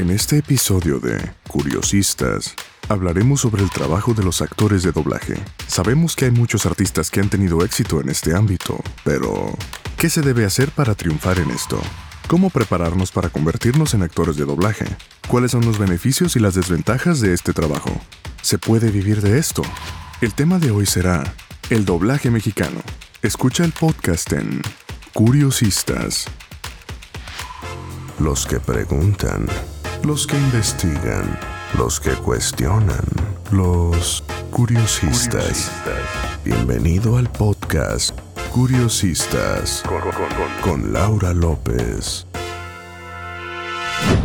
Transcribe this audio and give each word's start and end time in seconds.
En 0.00 0.08
este 0.08 0.38
episodio 0.38 0.98
de 0.98 1.20
Curiosistas, 1.46 2.54
hablaremos 2.88 3.42
sobre 3.42 3.62
el 3.62 3.68
trabajo 3.68 4.14
de 4.14 4.22
los 4.22 4.40
actores 4.40 4.82
de 4.82 4.92
doblaje. 4.92 5.34
Sabemos 5.66 6.16
que 6.16 6.24
hay 6.24 6.30
muchos 6.30 6.64
artistas 6.64 7.10
que 7.10 7.20
han 7.20 7.28
tenido 7.28 7.62
éxito 7.62 8.00
en 8.00 8.08
este 8.08 8.34
ámbito, 8.34 8.82
pero 9.04 9.52
¿qué 9.98 10.08
se 10.08 10.22
debe 10.22 10.46
hacer 10.46 10.70
para 10.70 10.94
triunfar 10.94 11.38
en 11.38 11.50
esto? 11.50 11.78
¿Cómo 12.28 12.48
prepararnos 12.48 13.12
para 13.12 13.28
convertirnos 13.28 13.92
en 13.92 14.02
actores 14.02 14.36
de 14.36 14.46
doblaje? 14.46 14.86
¿Cuáles 15.28 15.50
son 15.50 15.66
los 15.66 15.78
beneficios 15.78 16.34
y 16.34 16.40
las 16.40 16.54
desventajas 16.54 17.20
de 17.20 17.34
este 17.34 17.52
trabajo? 17.52 17.90
¿Se 18.40 18.56
puede 18.56 18.90
vivir 18.90 19.20
de 19.20 19.36
esto? 19.36 19.60
El 20.22 20.32
tema 20.32 20.58
de 20.58 20.70
hoy 20.70 20.86
será 20.86 21.34
el 21.68 21.84
doblaje 21.84 22.30
mexicano. 22.30 22.80
Escucha 23.20 23.64
el 23.64 23.72
podcast 23.72 24.32
en 24.32 24.62
Curiosistas. 25.12 26.24
Los 28.18 28.46
que 28.46 28.60
preguntan, 28.60 29.46
los 30.04 30.26
que 30.26 30.36
investigan, 30.36 31.38
los 31.76 32.00
que 32.00 32.12
cuestionan, 32.12 33.04
los 33.52 34.24
curiosistas. 34.50 35.70
Bienvenido 36.42 37.18
al 37.18 37.28
podcast 37.30 38.18
Curiosistas 38.50 39.82
con, 40.62 40.92
Laura 40.92 41.34
López. 41.34 42.26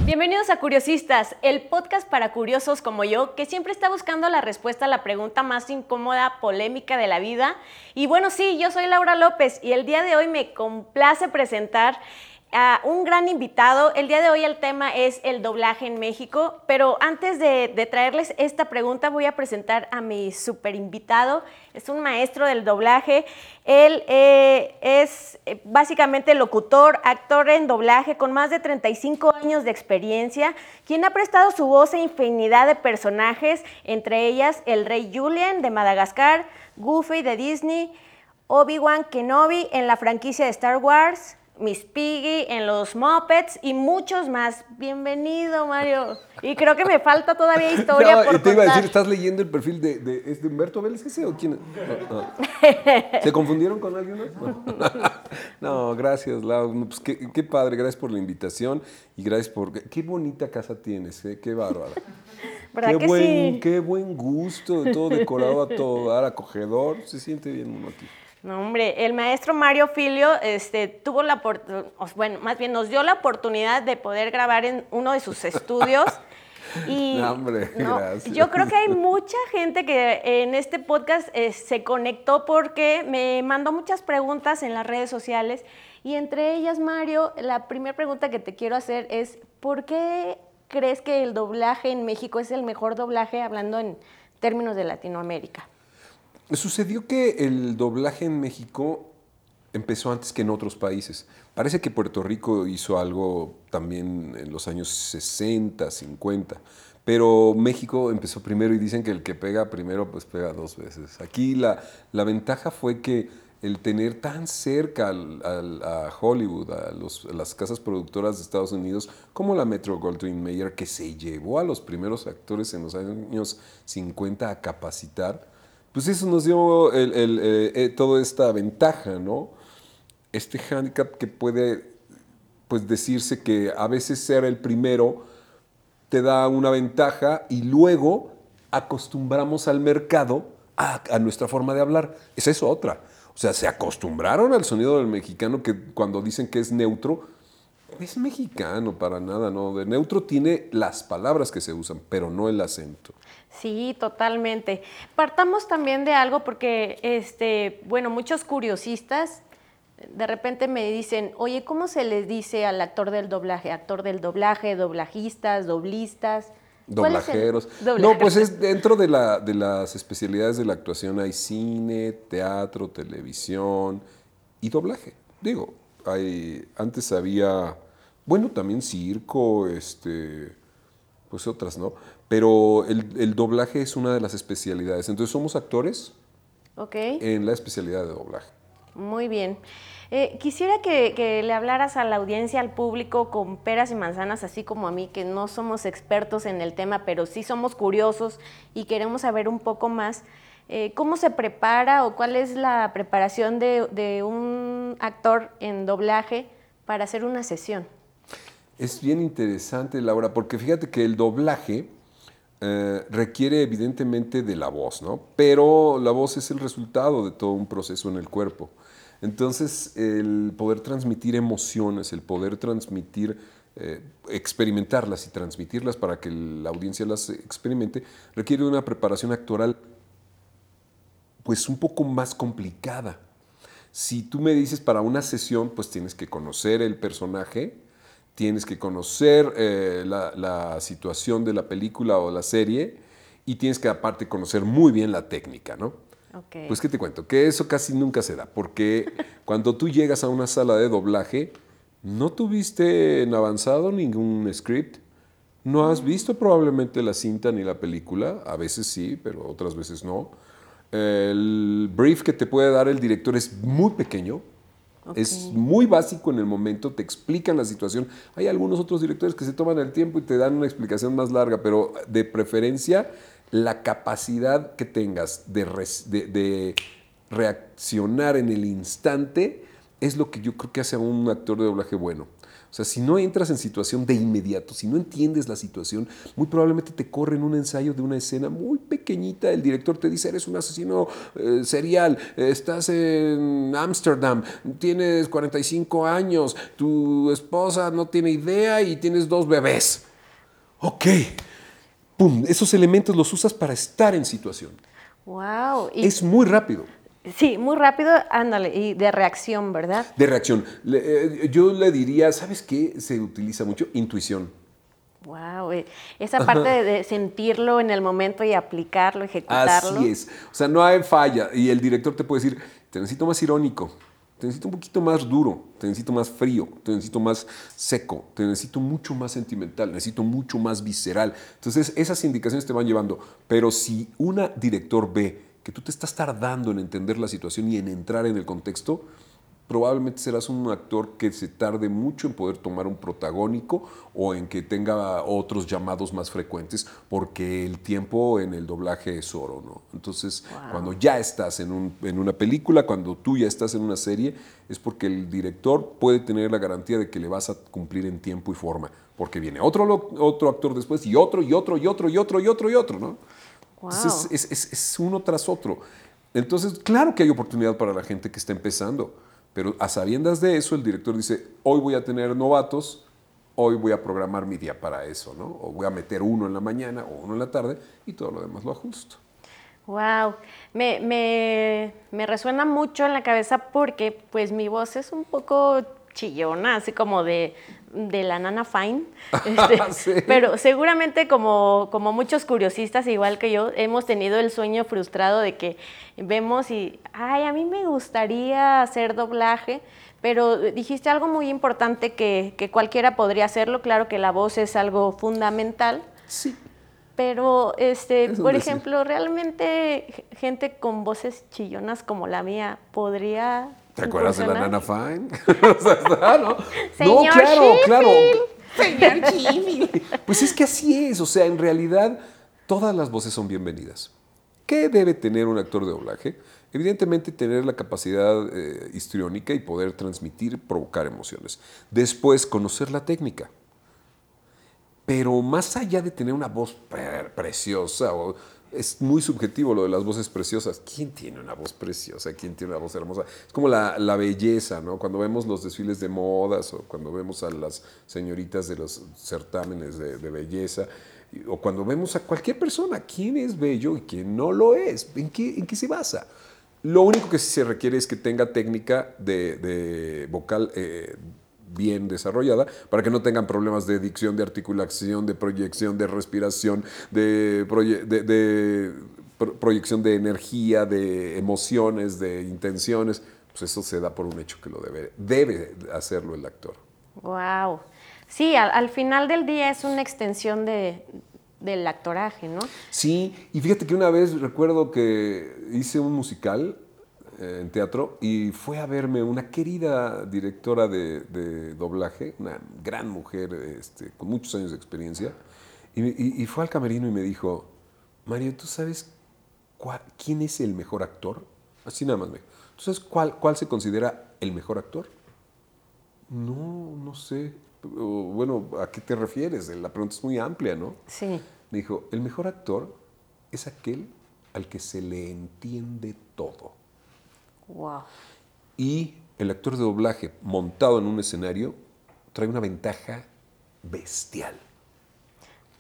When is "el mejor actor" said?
500.59-501.45, 504.41-505.07, 512.11-512.93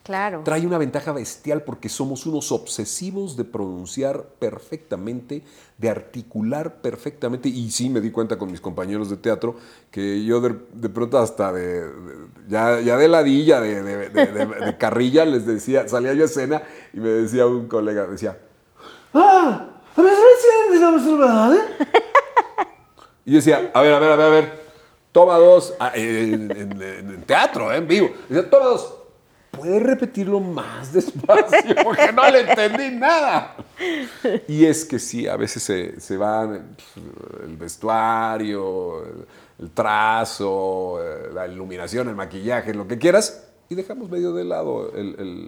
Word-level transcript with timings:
Claro. 0.03 0.41
Trae 0.43 0.67
una 0.67 0.77
ventaja 0.77 1.11
bestial 1.13 1.63
porque 1.63 1.89
somos 1.89 2.27
unos 2.27 2.51
obsesivos 2.51 3.35
de 3.35 3.43
pronunciar 3.43 4.23
perfectamente, 4.37 5.41
de 5.79 5.89
articular 5.89 6.75
perfectamente. 6.75 7.49
Y 7.49 7.71
sí 7.71 7.89
me 7.89 7.99
di 8.01 8.11
cuenta 8.11 8.37
con 8.37 8.51
mis 8.51 8.61
compañeros 8.61 9.09
de 9.09 9.17
teatro 9.17 9.55
que 9.89 10.23
yo 10.23 10.41
de, 10.41 10.89
pronto 10.89 11.17
hasta 11.17 11.51
de, 11.51 11.89
ya, 12.47 12.81
ya, 12.81 12.97
de 12.97 13.07
ladilla, 13.07 13.59
de, 13.59 13.81
de, 13.81 14.77
carrilla, 14.77 15.25
les 15.25 15.47
decía, 15.47 15.87
salía 15.87 16.13
yo 16.13 16.21
a 16.21 16.25
escena 16.27 16.61
y 16.93 16.99
me 16.99 17.09
decía 17.09 17.47
un 17.47 17.67
colega, 17.67 18.05
decía, 18.05 18.37
¡Ah! 19.11 19.74
Ver, 19.95 20.13
Y 23.25 23.31
yo 23.31 23.37
decía, 23.37 23.71
a 23.73 23.81
ver, 23.81 23.93
a 23.93 23.99
ver, 23.99 24.11
a 24.11 24.15
ver, 24.15 24.25
a 24.25 24.29
ver, 24.29 24.59
toma 25.11 25.37
dos, 25.37 25.73
ah, 25.79 25.91
en, 25.95 27.23
teatro, 27.25 27.71
en 27.73 27.87
vivo. 27.87 28.11
Decía, 28.29 28.49
toma 28.49 28.65
dos. 28.65 29.05
¿puedes 29.55 29.81
repetirlo 29.81 30.39
más 30.39 30.93
despacio? 30.93 31.75
Porque 31.83 32.11
no 32.11 32.29
le 32.29 32.41
entendí 32.41 32.95
nada. 32.95 33.55
Y 34.47 34.65
es 34.65 34.85
que 34.85 34.99
sí, 34.99 35.27
a 35.27 35.35
veces 35.37 35.63
se, 35.63 35.99
se 35.99 36.17
van 36.17 36.75
el 37.43 37.57
vestuario, 37.57 39.03
el, 39.59 39.71
trazo, 39.71 40.99
eh, 41.01 41.29
la 41.33 41.47
iluminación, 41.47 42.09
el 42.09 42.15
maquillaje, 42.15 42.73
lo 42.73 42.87
que 42.87 42.97
quieras, 42.97 43.47
y 43.69 43.75
dejamos 43.75 44.09
medio 44.09 44.33
de 44.33 44.43
lado 44.43 44.91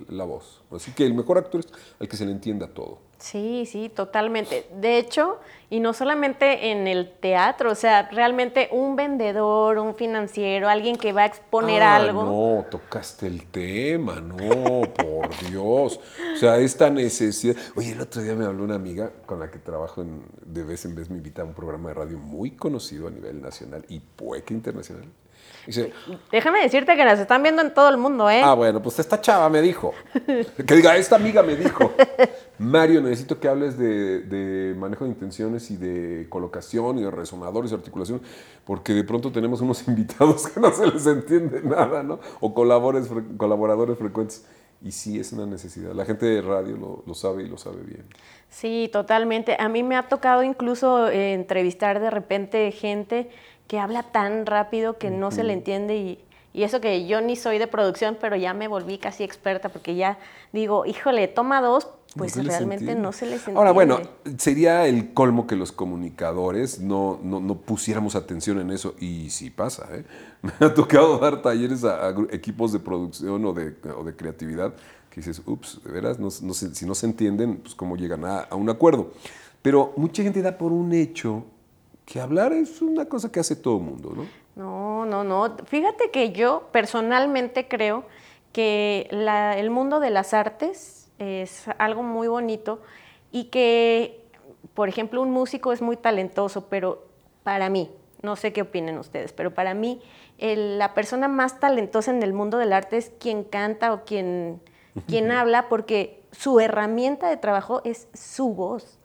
la 0.09 0.23
voz. 0.23 0.61
Así 0.71 0.91
que 0.91 1.05
el 1.05 1.13
mejor 1.13 1.37
actor 1.37 1.61
es 1.61 1.67
el 1.99 2.07
que 2.07 2.17
se 2.17 2.25
le 2.25 2.31
entienda 2.31 2.67
todo. 2.67 2.99
Sí, 3.19 3.65
sí, 3.65 3.89
totalmente. 3.89 4.67
De 4.75 4.97
hecho, 4.97 5.39
y 5.69 5.79
no 5.79 5.93
solamente 5.93 6.69
en 6.71 6.87
el 6.87 7.11
teatro, 7.19 7.71
o 7.71 7.75
sea, 7.75 8.07
realmente 8.11 8.69
un 8.71 8.95
vendedor, 8.95 9.79
un 9.79 9.95
financiero, 9.95 10.69
alguien 10.69 10.95
que 10.97 11.13
va 11.13 11.23
a 11.23 11.25
exponer 11.25 11.81
Ah, 11.81 11.95
algo. 11.95 12.23
No, 12.23 12.65
tocaste 12.69 13.25
el 13.27 13.47
tema, 13.47 14.15
no, 14.21 14.81
por 14.93 15.29
Dios. 15.49 15.99
O 16.33 16.37
sea, 16.37 16.57
esta 16.57 16.89
necesidad. 16.89 17.55
Oye, 17.75 17.93
el 17.93 18.01
otro 18.01 18.21
día 18.21 18.35
me 18.35 18.45
habló 18.45 18.63
una 18.63 18.75
amiga 18.75 19.11
con 19.25 19.39
la 19.39 19.49
que 19.49 19.57
trabajo 19.59 20.01
en- 20.01 20.23
de 20.45 20.63
vez 20.63 20.85
en 20.85 20.95
vez, 20.95 21.09
me 21.09 21.17
invita 21.17 21.41
a 21.41 21.45
un 21.45 21.53
programa 21.53 21.89
de 21.89 21.95
radio 21.95 22.17
muy 22.19 22.51
conocido 22.51 23.07
a 23.07 23.11
nivel 23.11 23.41
nacional 23.41 23.83
y 23.89 23.99
pueque 23.99 24.53
internacional. 24.53 25.05
Dice, 25.65 25.91
Déjame 26.31 26.61
decirte 26.61 26.95
que 26.95 27.03
las 27.03 27.19
están 27.19 27.43
viendo 27.43 27.61
en 27.61 27.73
todo 27.73 27.89
el 27.89 27.97
mundo, 27.97 28.29
¿eh? 28.29 28.41
ah, 28.43 28.53
bueno, 28.53 28.81
pues 28.81 28.99
esta 28.99 29.19
chava 29.19 29.49
me 29.49 29.61
dijo. 29.61 29.93
Que 30.65 30.75
diga, 30.75 30.95
esta 30.95 31.15
amiga 31.17 31.43
me 31.43 31.55
dijo. 31.55 31.93
Mario, 32.59 33.01
necesito 33.01 33.39
que 33.39 33.47
hables 33.47 33.77
de, 33.77 34.21
de 34.21 34.73
manejo 34.75 35.03
de 35.05 35.11
intenciones 35.11 35.69
y 35.71 35.77
de 35.77 36.27
colocación 36.29 36.97
y 36.97 37.03
de 37.03 37.11
resonadores 37.11 37.71
y 37.71 37.75
articulación, 37.75 38.21
porque 38.65 38.93
de 38.93 39.03
pronto 39.03 39.31
tenemos 39.31 39.61
unos 39.61 39.87
invitados 39.87 40.47
que 40.47 40.59
no 40.59 40.71
se 40.71 40.87
les 40.87 41.05
entiende 41.05 41.61
nada, 41.61 42.03
¿no? 42.03 42.19
O 42.39 42.53
colaboradores, 42.53 43.11
fre- 43.11 43.37
colaboradores 43.37 43.97
frecuentes. 43.97 44.45
Y 44.81 44.91
sí, 44.91 45.19
es 45.19 45.33
una 45.33 45.45
necesidad. 45.45 45.93
La 45.93 46.05
gente 46.05 46.25
de 46.27 46.41
radio 46.41 46.77
lo, 46.77 47.03
lo 47.05 47.13
sabe 47.15 47.43
y 47.43 47.47
lo 47.47 47.57
sabe 47.57 47.81
bien. 47.83 48.05
Sí, 48.49 48.89
totalmente. 48.91 49.57
A 49.59 49.69
mí 49.69 49.83
me 49.83 49.95
ha 49.95 50.07
tocado 50.07 50.43
incluso 50.43 51.07
eh, 51.09 51.33
entrevistar 51.33 51.99
de 51.99 52.09
repente 52.09 52.71
gente 52.71 53.29
que 53.67 53.79
habla 53.79 54.03
tan 54.11 54.45
rápido 54.45 54.97
que 54.97 55.11
no 55.11 55.31
se 55.31 55.43
le 55.43 55.53
entiende 55.53 55.97
y, 55.97 56.19
y 56.53 56.63
eso 56.63 56.79
que 56.79 57.05
yo 57.07 57.21
ni 57.21 57.35
soy 57.35 57.57
de 57.59 57.67
producción, 57.67 58.17
pero 58.19 58.35
ya 58.35 58.53
me 58.53 58.67
volví 58.67 58.97
casi 58.97 59.23
experta 59.23 59.69
porque 59.69 59.95
ya 59.95 60.17
digo, 60.53 60.85
híjole, 60.85 61.27
toma 61.27 61.61
dos, 61.61 61.89
pues 62.15 62.35
No 62.37 62.43
realmente 62.43 62.83
entiende. 62.85 63.01
no 63.01 63.11
se 63.11 63.25
les 63.25 63.35
entiende. 63.39 63.59
Ahora, 63.59 63.71
bueno, 63.71 63.99
sería 64.37 64.87
el 64.87 65.13
colmo 65.13 65.45
que 65.47 65.55
los 65.55 65.71
comunicadores 65.71 66.79
no, 66.79 67.19
no, 67.21 67.39
no 67.39 67.55
pusiéramos 67.57 68.15
atención 68.15 68.59
en 68.59 68.71
eso. 68.71 68.95
Y 68.99 69.29
sí 69.29 69.49
pasa, 69.49 69.87
¿eh? 69.91 70.03
Me 70.41 70.65
ha 70.65 70.73
tocado 70.73 71.17
dar 71.19 71.41
talleres 71.41 71.83
a, 71.83 72.07
a 72.07 72.15
equipos 72.31 72.71
de 72.71 72.79
producción 72.79 73.43
o 73.45 73.53
de, 73.53 73.75
o 73.97 74.03
de 74.03 74.15
creatividad 74.15 74.73
que 75.09 75.21
dices, 75.21 75.41
ups, 75.45 75.81
de 75.83 75.91
veras, 75.91 76.19
no, 76.19 76.29
no 76.41 76.53
se- 76.53 76.73
si 76.75 76.85
no 76.85 76.95
se 76.95 77.05
entienden, 77.07 77.57
pues 77.57 77.75
cómo 77.75 77.95
llegan 77.97 78.23
a, 78.25 78.39
a 78.41 78.55
un 78.55 78.69
acuerdo. 78.69 79.11
Pero 79.61 79.93
mucha 79.97 80.23
gente 80.23 80.41
da 80.41 80.57
por 80.57 80.71
un 80.71 80.93
hecho 80.93 81.43
que 82.05 82.19
hablar 82.21 82.53
es 82.53 82.81
una 82.81 83.05
cosa 83.05 83.31
que 83.31 83.39
hace 83.39 83.55
todo 83.55 83.77
el 83.77 83.83
mundo, 83.83 84.13
¿no? 84.15 84.25
No, 84.55 85.05
no, 85.05 85.23
no. 85.23 85.55
Fíjate 85.65 86.09
que 86.11 86.31
yo 86.31 86.69
personalmente 86.71 87.67
creo 87.67 88.05
que 88.53 89.07
la- 89.11 89.57
el 89.57 89.69
mundo 89.69 89.99
de 89.99 90.09
las 90.09 90.33
artes 90.33 90.96
es 91.19 91.65
algo 91.77 92.03
muy 92.03 92.27
bonito 92.27 92.81
y 93.31 93.45
que, 93.45 94.23
por 94.73 94.89
ejemplo, 94.89 95.21
un 95.21 95.31
músico 95.31 95.71
es 95.71 95.81
muy 95.81 95.97
talentoso, 95.97 96.67
pero 96.69 97.05
para 97.43 97.69
mí, 97.69 97.91
no 98.21 98.35
sé 98.35 98.53
qué 98.53 98.61
opinen 98.63 98.97
ustedes, 98.97 99.33
pero 99.33 99.53
para 99.53 99.73
mí 99.73 100.01
el- 100.37 100.77
la 100.79 100.93
persona 100.93 101.27
más 101.27 101.59
talentosa 101.59 102.11
en 102.11 102.23
el 102.23 102.33
mundo 102.33 102.57
del 102.57 102.73
arte 102.73 102.97
es 102.97 103.11
quien 103.19 103.43
canta 103.43 103.93
o 103.93 104.03
quien, 104.05 104.61
quien 105.07 105.31
habla, 105.31 105.69
porque 105.69 106.23
su 106.31 106.59
herramienta 106.59 107.29
de 107.29 107.37
trabajo 107.37 107.81
es 107.83 108.07
su 108.13 108.53
voz. 108.53 108.99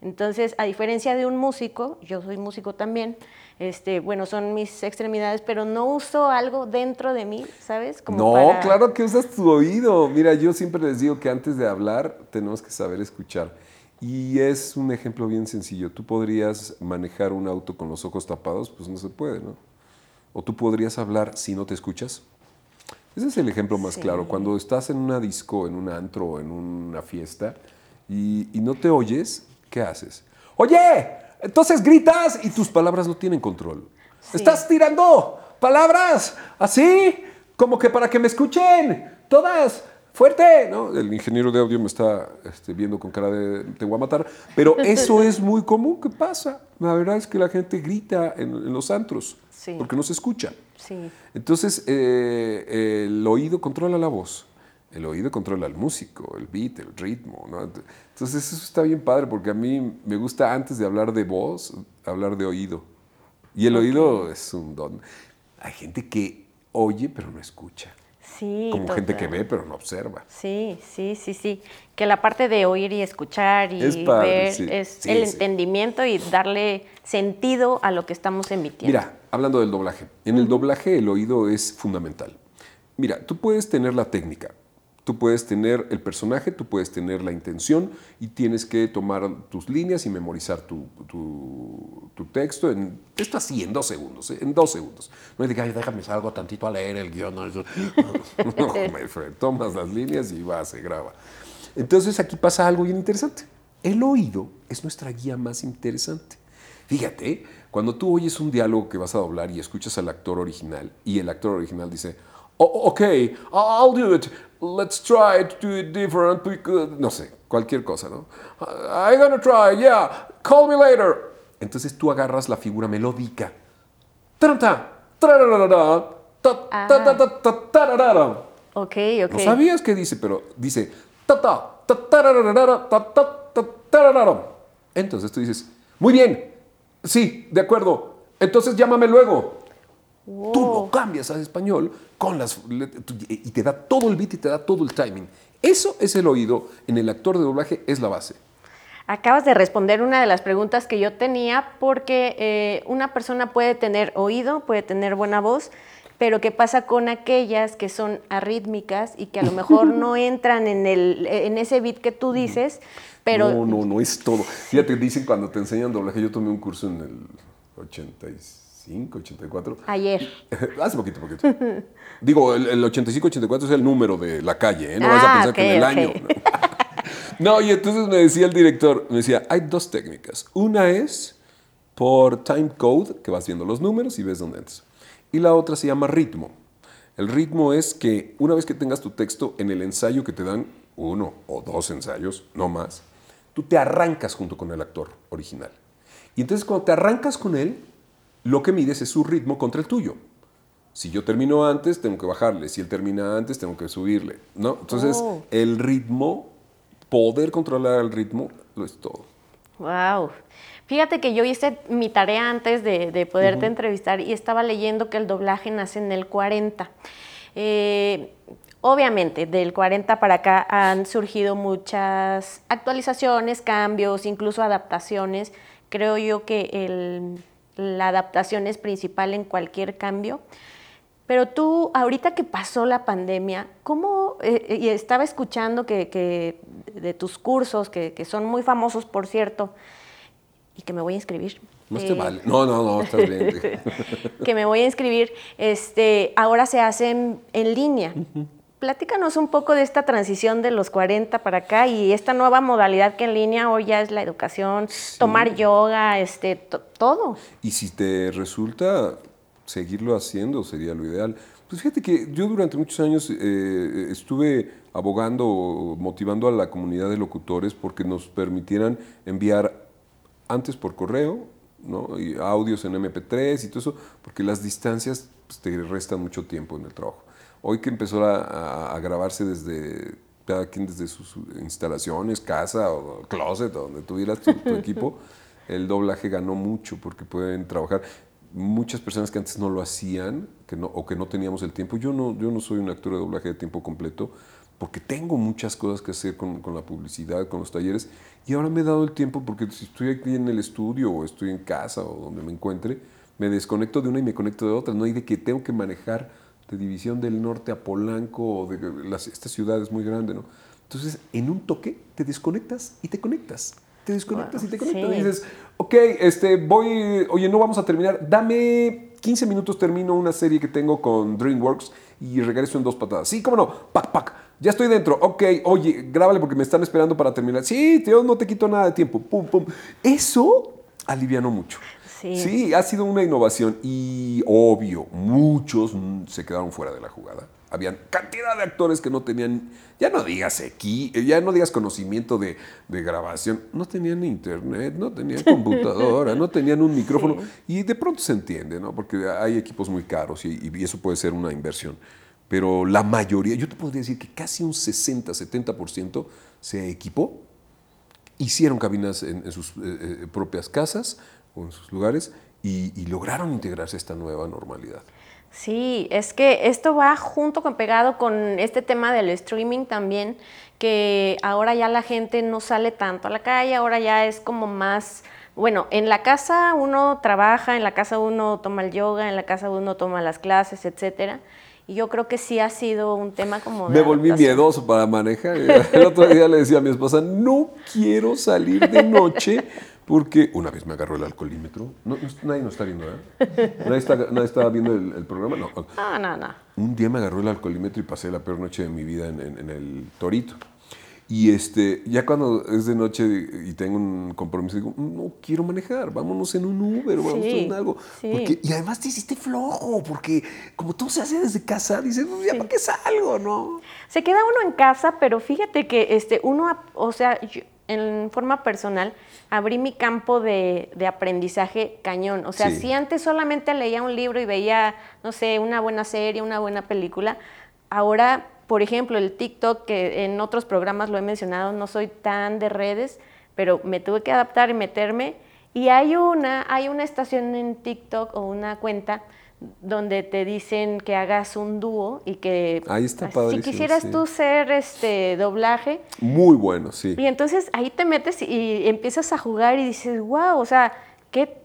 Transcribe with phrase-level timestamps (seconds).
[0.00, 3.16] Entonces, a diferencia de un músico, yo soy músico también,
[3.58, 8.00] este, bueno, son mis extremidades, pero no uso algo dentro de mí, ¿sabes?
[8.02, 10.08] Como no, para- claro que usas tu oído.
[10.08, 13.52] Mira, yo siempre les digo que antes de hablar tenemos que saber escuchar.
[14.00, 15.90] Y es un ejemplo bien sencillo.
[15.90, 19.56] Tú podrías manejar un auto con los ojos tapados, pues no se puede, ¿no?
[20.32, 22.22] O tú podrías hablar si no te escuchas.
[23.16, 24.00] Ese es el ejemplo más Sí.
[24.00, 24.28] claro.
[24.28, 27.54] Cuando estás en una disco, en un antro, en una fiesta
[28.08, 30.22] y, y no te oyes, ¿qué haces?
[30.56, 31.08] Oye,
[31.40, 33.88] entonces gritas y tus palabras no tienen control.
[34.20, 34.36] Sí.
[34.36, 37.22] Estás tirando palabras así,
[37.56, 40.68] como que para que me escuchen, todas, fuerte.
[40.70, 40.92] ¿no?
[40.98, 44.26] El ingeniero de audio me está este, viendo con cara de te voy a matar,
[44.56, 46.60] pero eso es muy común que pasa.
[46.80, 49.74] La verdad es que la gente grita en, en los antros Sí.
[49.76, 50.52] porque no se escucha.
[50.76, 54.46] Sí, Entonces, eh, el oído controla la voz,
[54.92, 57.46] el oído controla al músico, el beat, el ritmo.
[57.50, 57.62] ¿no?
[57.62, 61.74] Entonces, eso está bien padre porque a mí me gusta antes de hablar de voz,
[62.04, 62.84] hablar de oído.
[63.54, 65.00] Y el oído es un don.
[65.60, 68.68] Hay gente que oye pero no escucha, sí.
[68.70, 69.38] como gente que total.
[69.40, 70.24] ve pero no observa.
[70.28, 71.60] Sí, sí, sí, sí.
[71.96, 74.66] Que la parte de oír y escuchar y Es padre, ver sí.
[74.70, 75.32] es Sí, el sí.
[75.32, 78.86] entendimiento y darle sentido a lo que estamos emitiendo.
[78.86, 82.36] Mira, hablando del doblaje, en el doblaje el oído es fundamental.
[82.96, 84.54] Mira, tú puedes tener la técnica,
[85.08, 89.70] tú puedes tener el personaje, tú puedes tener la intención y tienes que tomar tus
[89.70, 94.36] líneas y memorizar tu, tu- tu texto en esto así en dos segundos, ¿eh?
[94.42, 95.10] en dos segundos.
[95.38, 97.34] No es de que "Ay, déjame salgo tantito a leer el guion.
[97.34, 101.14] No, No, my friend, tomas las líneas y va, se graba.
[101.74, 103.44] Entonces aquí pasa algo bien interesante.
[103.82, 106.36] El oído es nuestra guía más interesante.
[106.86, 110.92] Fíjate, cuando tú oyes un diálogo que vas a doblar y escuchas al actor original
[111.02, 112.14] y el actor original dice,
[112.58, 113.00] "Oh, ok,
[113.52, 114.28] I'll do it,
[114.60, 118.26] let's try to do it different, because-" no sé, cualquier cosa, ¿no?
[118.60, 121.32] I'm gonna try, yeah, call me later.
[121.60, 123.52] Entonces tú agarras la figura melódica.
[124.38, 124.92] Taranta,
[127.72, 128.44] tararara.
[128.74, 129.32] Ok, ok.
[129.32, 130.92] No sabías qué dice, pero dice.
[134.94, 136.54] Entonces tú dices, muy bien,
[137.02, 138.14] sí, de acuerdo.
[138.38, 139.57] Entonces llámame luego.
[140.52, 142.60] Tú lo cambias a español con las
[143.28, 145.26] y te da todo el beat y te da todo el timing.
[145.62, 148.34] Eso es el oído en el actor de doblaje es la base.
[149.06, 153.74] Acabas de responder una de las preguntas que yo tenía porque eh, una persona puede
[153.74, 155.70] tener oído, puede tener buena voz,
[156.18, 160.66] pero ¿qué pasa con aquellas que son arrítmicas y que a lo mejor no entran
[160.66, 162.80] en, el, en ese beat que tú dices,
[163.24, 164.42] pero no, no, no es todo.
[164.42, 169.76] Fíjate, dicen cuando te enseñan doblaje, yo tomé un curso en el 87, 85, 84.
[169.86, 170.28] Ayer.
[170.82, 171.46] Hace poquito, poquito.
[172.20, 175.00] Digo, el, 85, 84 es el número de la calle, ¿eh?
[175.00, 175.88] No vas a Ah, pensar ok, que en el ok.
[175.88, 176.12] año.
[177.38, 180.46] No, y entonces me decía el director, me decía, hay dos técnicas.
[180.54, 181.38] Una es
[181.94, 184.82] por time code, que vas viendo los números y ves dónde entras.
[185.30, 186.50] Y la otra se llama ritmo.
[187.16, 190.42] El ritmo es que una vez que tengas tu texto en el ensayo que te
[190.42, 190.66] dan,
[190.96, 193.02] uno o dos ensayos, no más,
[193.54, 195.70] tú te arrancas junto con el actor original.
[196.34, 197.78] Y entonces cuando te arrancas con él,
[198.44, 200.14] lo que mides es su ritmo contra el tuyo.
[200.92, 202.68] Si yo termino antes, tengo que bajarle.
[202.68, 204.38] Si él termina antes, tengo que subirle.
[204.54, 204.78] ¿no?
[204.80, 205.42] Entonces, Oh.
[205.50, 206.46] el ritmo,
[207.08, 209.24] poder controlar el ritmo, lo es todo.
[209.78, 210.30] Wow.
[210.86, 215.18] Fíjate que yo hice mi tarea antes de, de poderte entrevistar y estaba leyendo que
[215.18, 216.90] el doblaje nace en el 40.
[217.54, 218.32] Eh,
[218.80, 225.52] obviamente, del 40 para acá han surgido muchas actualizaciones, cambios, incluso adaptaciones.
[225.90, 227.42] Creo yo que el-
[227.78, 230.40] la adaptación es principal en cualquier cambio.
[231.26, 236.60] Pero tú, ahorita que pasó la pandemia, ¿cómo, eh, y estaba escuchando que, que
[236.94, 239.70] de tus cursos, que, que son muy famosos, por cierto,
[240.76, 241.60] y que me voy a inscribir.
[241.90, 242.40] No eh, vale.
[242.44, 243.60] No, no, no, estás bien.
[244.44, 248.14] que me voy a inscribir, este, ahora se hacen en línea.
[248.78, 253.16] Platícanos un poco de esta transición de los 40 para acá y esta nueva modalidad
[253.16, 254.86] que en línea hoy ya es la educación,
[255.18, 257.36] tomar yoga, este, to- todo.
[257.60, 259.18] Y si te resulta
[259.66, 261.34] seguirlo haciendo, sería lo ideal.
[261.68, 265.44] Pues fíjate que yo durante muchos años eh, estuve abogando,
[265.98, 269.88] motivando a la comunidad de locutores porque nos permitieran enviar
[270.46, 271.46] antes por correo,
[271.82, 272.16] ¿no?
[272.18, 276.76] Y audios en MP3 y todo eso, porque las distancias pues, te restan mucho tiempo
[276.76, 277.24] en el trabajo.
[277.62, 280.14] Hoy que empezó a, a- a grabarse desde
[280.46, 285.18] cada quien desde sus instalaciones, casa o closet, o donde tuvieras tu, tu equipo,
[285.68, 288.02] el doblaje ganó mucho porque pueden trabajar.
[288.54, 291.98] Muchas personas que antes no lo hacían que no, o que no teníamos el tiempo.
[291.98, 294.30] Yo no, yo no soy un actor de doblaje de tiempo completo
[294.78, 298.08] porque tengo muchas cosas que hacer con, con la publicidad, con los talleres,
[298.46, 301.24] y ahora me he dado el tiempo porque si estoy aquí en el estudio o
[301.24, 302.98] estoy en casa o donde me encuentre,
[303.38, 304.94] me desconecto de una y me conecto de otra.
[304.94, 306.30] No hay de que tengo que manejar
[306.70, 310.44] de División del Norte a Polanco o de las, esta ciudad es muy grande, ¿no?
[310.82, 313.74] Entonces, en un toque te desconectas y te conectas.
[314.04, 315.10] Te desconectas y te conectas.
[315.10, 315.14] sí.
[315.14, 315.44] Y dices,
[315.76, 320.68] ok, este, voy, oye, no vamos a terminar, dame 15 minutos, termino una serie que
[320.68, 323.28] tengo con DreamWorks y regreso en dos patadas.
[323.28, 327.16] Sí, cómo no, pac, pac, ya estoy dentro, ok, oye, grábale porque me están esperando
[327.16, 327.64] para terminar.
[327.64, 329.66] Sí, tío, no te quito nada de tiempo, pum, pum.
[330.02, 331.78] Eso alivianó mucho.
[332.20, 332.36] Sí.
[332.36, 335.92] Sí, ha sido una innovación y obvio, muchos
[336.26, 337.46] se quedaron fuera de la jugada.
[337.70, 342.38] Habían cantidad de actores que no tenían, ya no digas aquí, ya no digas conocimiento
[342.38, 342.56] de,
[342.88, 348.20] de grabación, no tenían internet, no tenían computadora, no tenían un micrófono y de pronto
[348.20, 348.94] se entiende, ¿no?
[348.94, 351.96] Porque hay equipos muy caros y, y eso puede ser una inversión.
[352.48, 356.26] Pero la mayoría, yo te podría decir que casi un 60-70%
[356.60, 357.42] se equipó
[358.38, 359.72] hicieron cabinas en, en sus eh,
[360.22, 361.18] eh, propias casas
[361.58, 365.02] o en sus lugares y, y lograron integrarse a esta nueva normalidad.
[365.50, 370.36] Sí, es que esto va junto con pegado con este tema del streaming también,
[370.78, 374.66] que ahora ya la gente no sale tanto a la calle, ahora ya es como
[374.66, 375.24] más,
[375.56, 379.44] bueno, en la casa uno trabaja, en la casa uno toma el yoga, en la
[379.44, 381.40] casa uno toma las clases, etcétera.
[381.86, 384.56] Y yo creo que sí ha sido un tema como de Me volví adaptación.
[384.56, 385.56] miedoso para manejar.
[385.92, 389.64] El otro día le decía a mi esposa, no quiero salir de noche
[390.08, 391.92] porque una vez me agarró el alcoholímetro.
[392.04, 393.76] No, no- nadie nos está viendo, ¿eh?
[393.84, 395.56] Nadie está, nadie está viendo el, el programa.
[395.56, 395.70] No.
[395.96, 396.48] No, no, no.
[396.76, 399.40] Un día me agarró el alcoholímetro y pasé la peor noche de mi vida en,
[399.40, 400.54] en- en el Torito.
[401.30, 403.22] Y este, ya cuando es de noche
[403.66, 407.72] y tengo un compromiso, digo, no quiero manejar, vámonos en un Uber, vámonos Sí, en
[407.74, 407.98] algo.
[408.22, 408.30] sí.
[408.32, 410.42] Porque, y además te hiciste flojo, porque
[410.74, 413.82] como todo se hace desde casa, dices, "Pues, ya para qué salgo, ¿no?
[414.08, 418.62] Se queda uno en casa, pero fíjate que este, uno, o sea, yo, en forma
[418.62, 419.12] personal,
[419.50, 422.46] abrí mi campo de, de aprendizaje cañón.
[422.46, 422.76] O sea, Sí.
[422.76, 426.82] si antes solamente leía un libro y veía, no sé, una buena serie, una buena
[426.82, 427.38] película,
[427.90, 432.58] ahora, por ejemplo, el TikTok, que en otros programas lo he mencionado, no soy tan
[432.58, 433.18] de redes,
[433.54, 435.34] pero me tuve que adaptar y meterme.
[435.74, 439.22] Y hay una, hay una estación en TikTok o una cuenta
[439.80, 444.10] donde te dicen que hagas un dúo y que Ahí está si quisieras sí.
[444.10, 447.14] tú ser este doblaje Muy bueno, sí.
[447.18, 450.92] y entonces ahí te metes y empiezas a jugar y dices, wow, o sea,
[451.32, 451.58] qué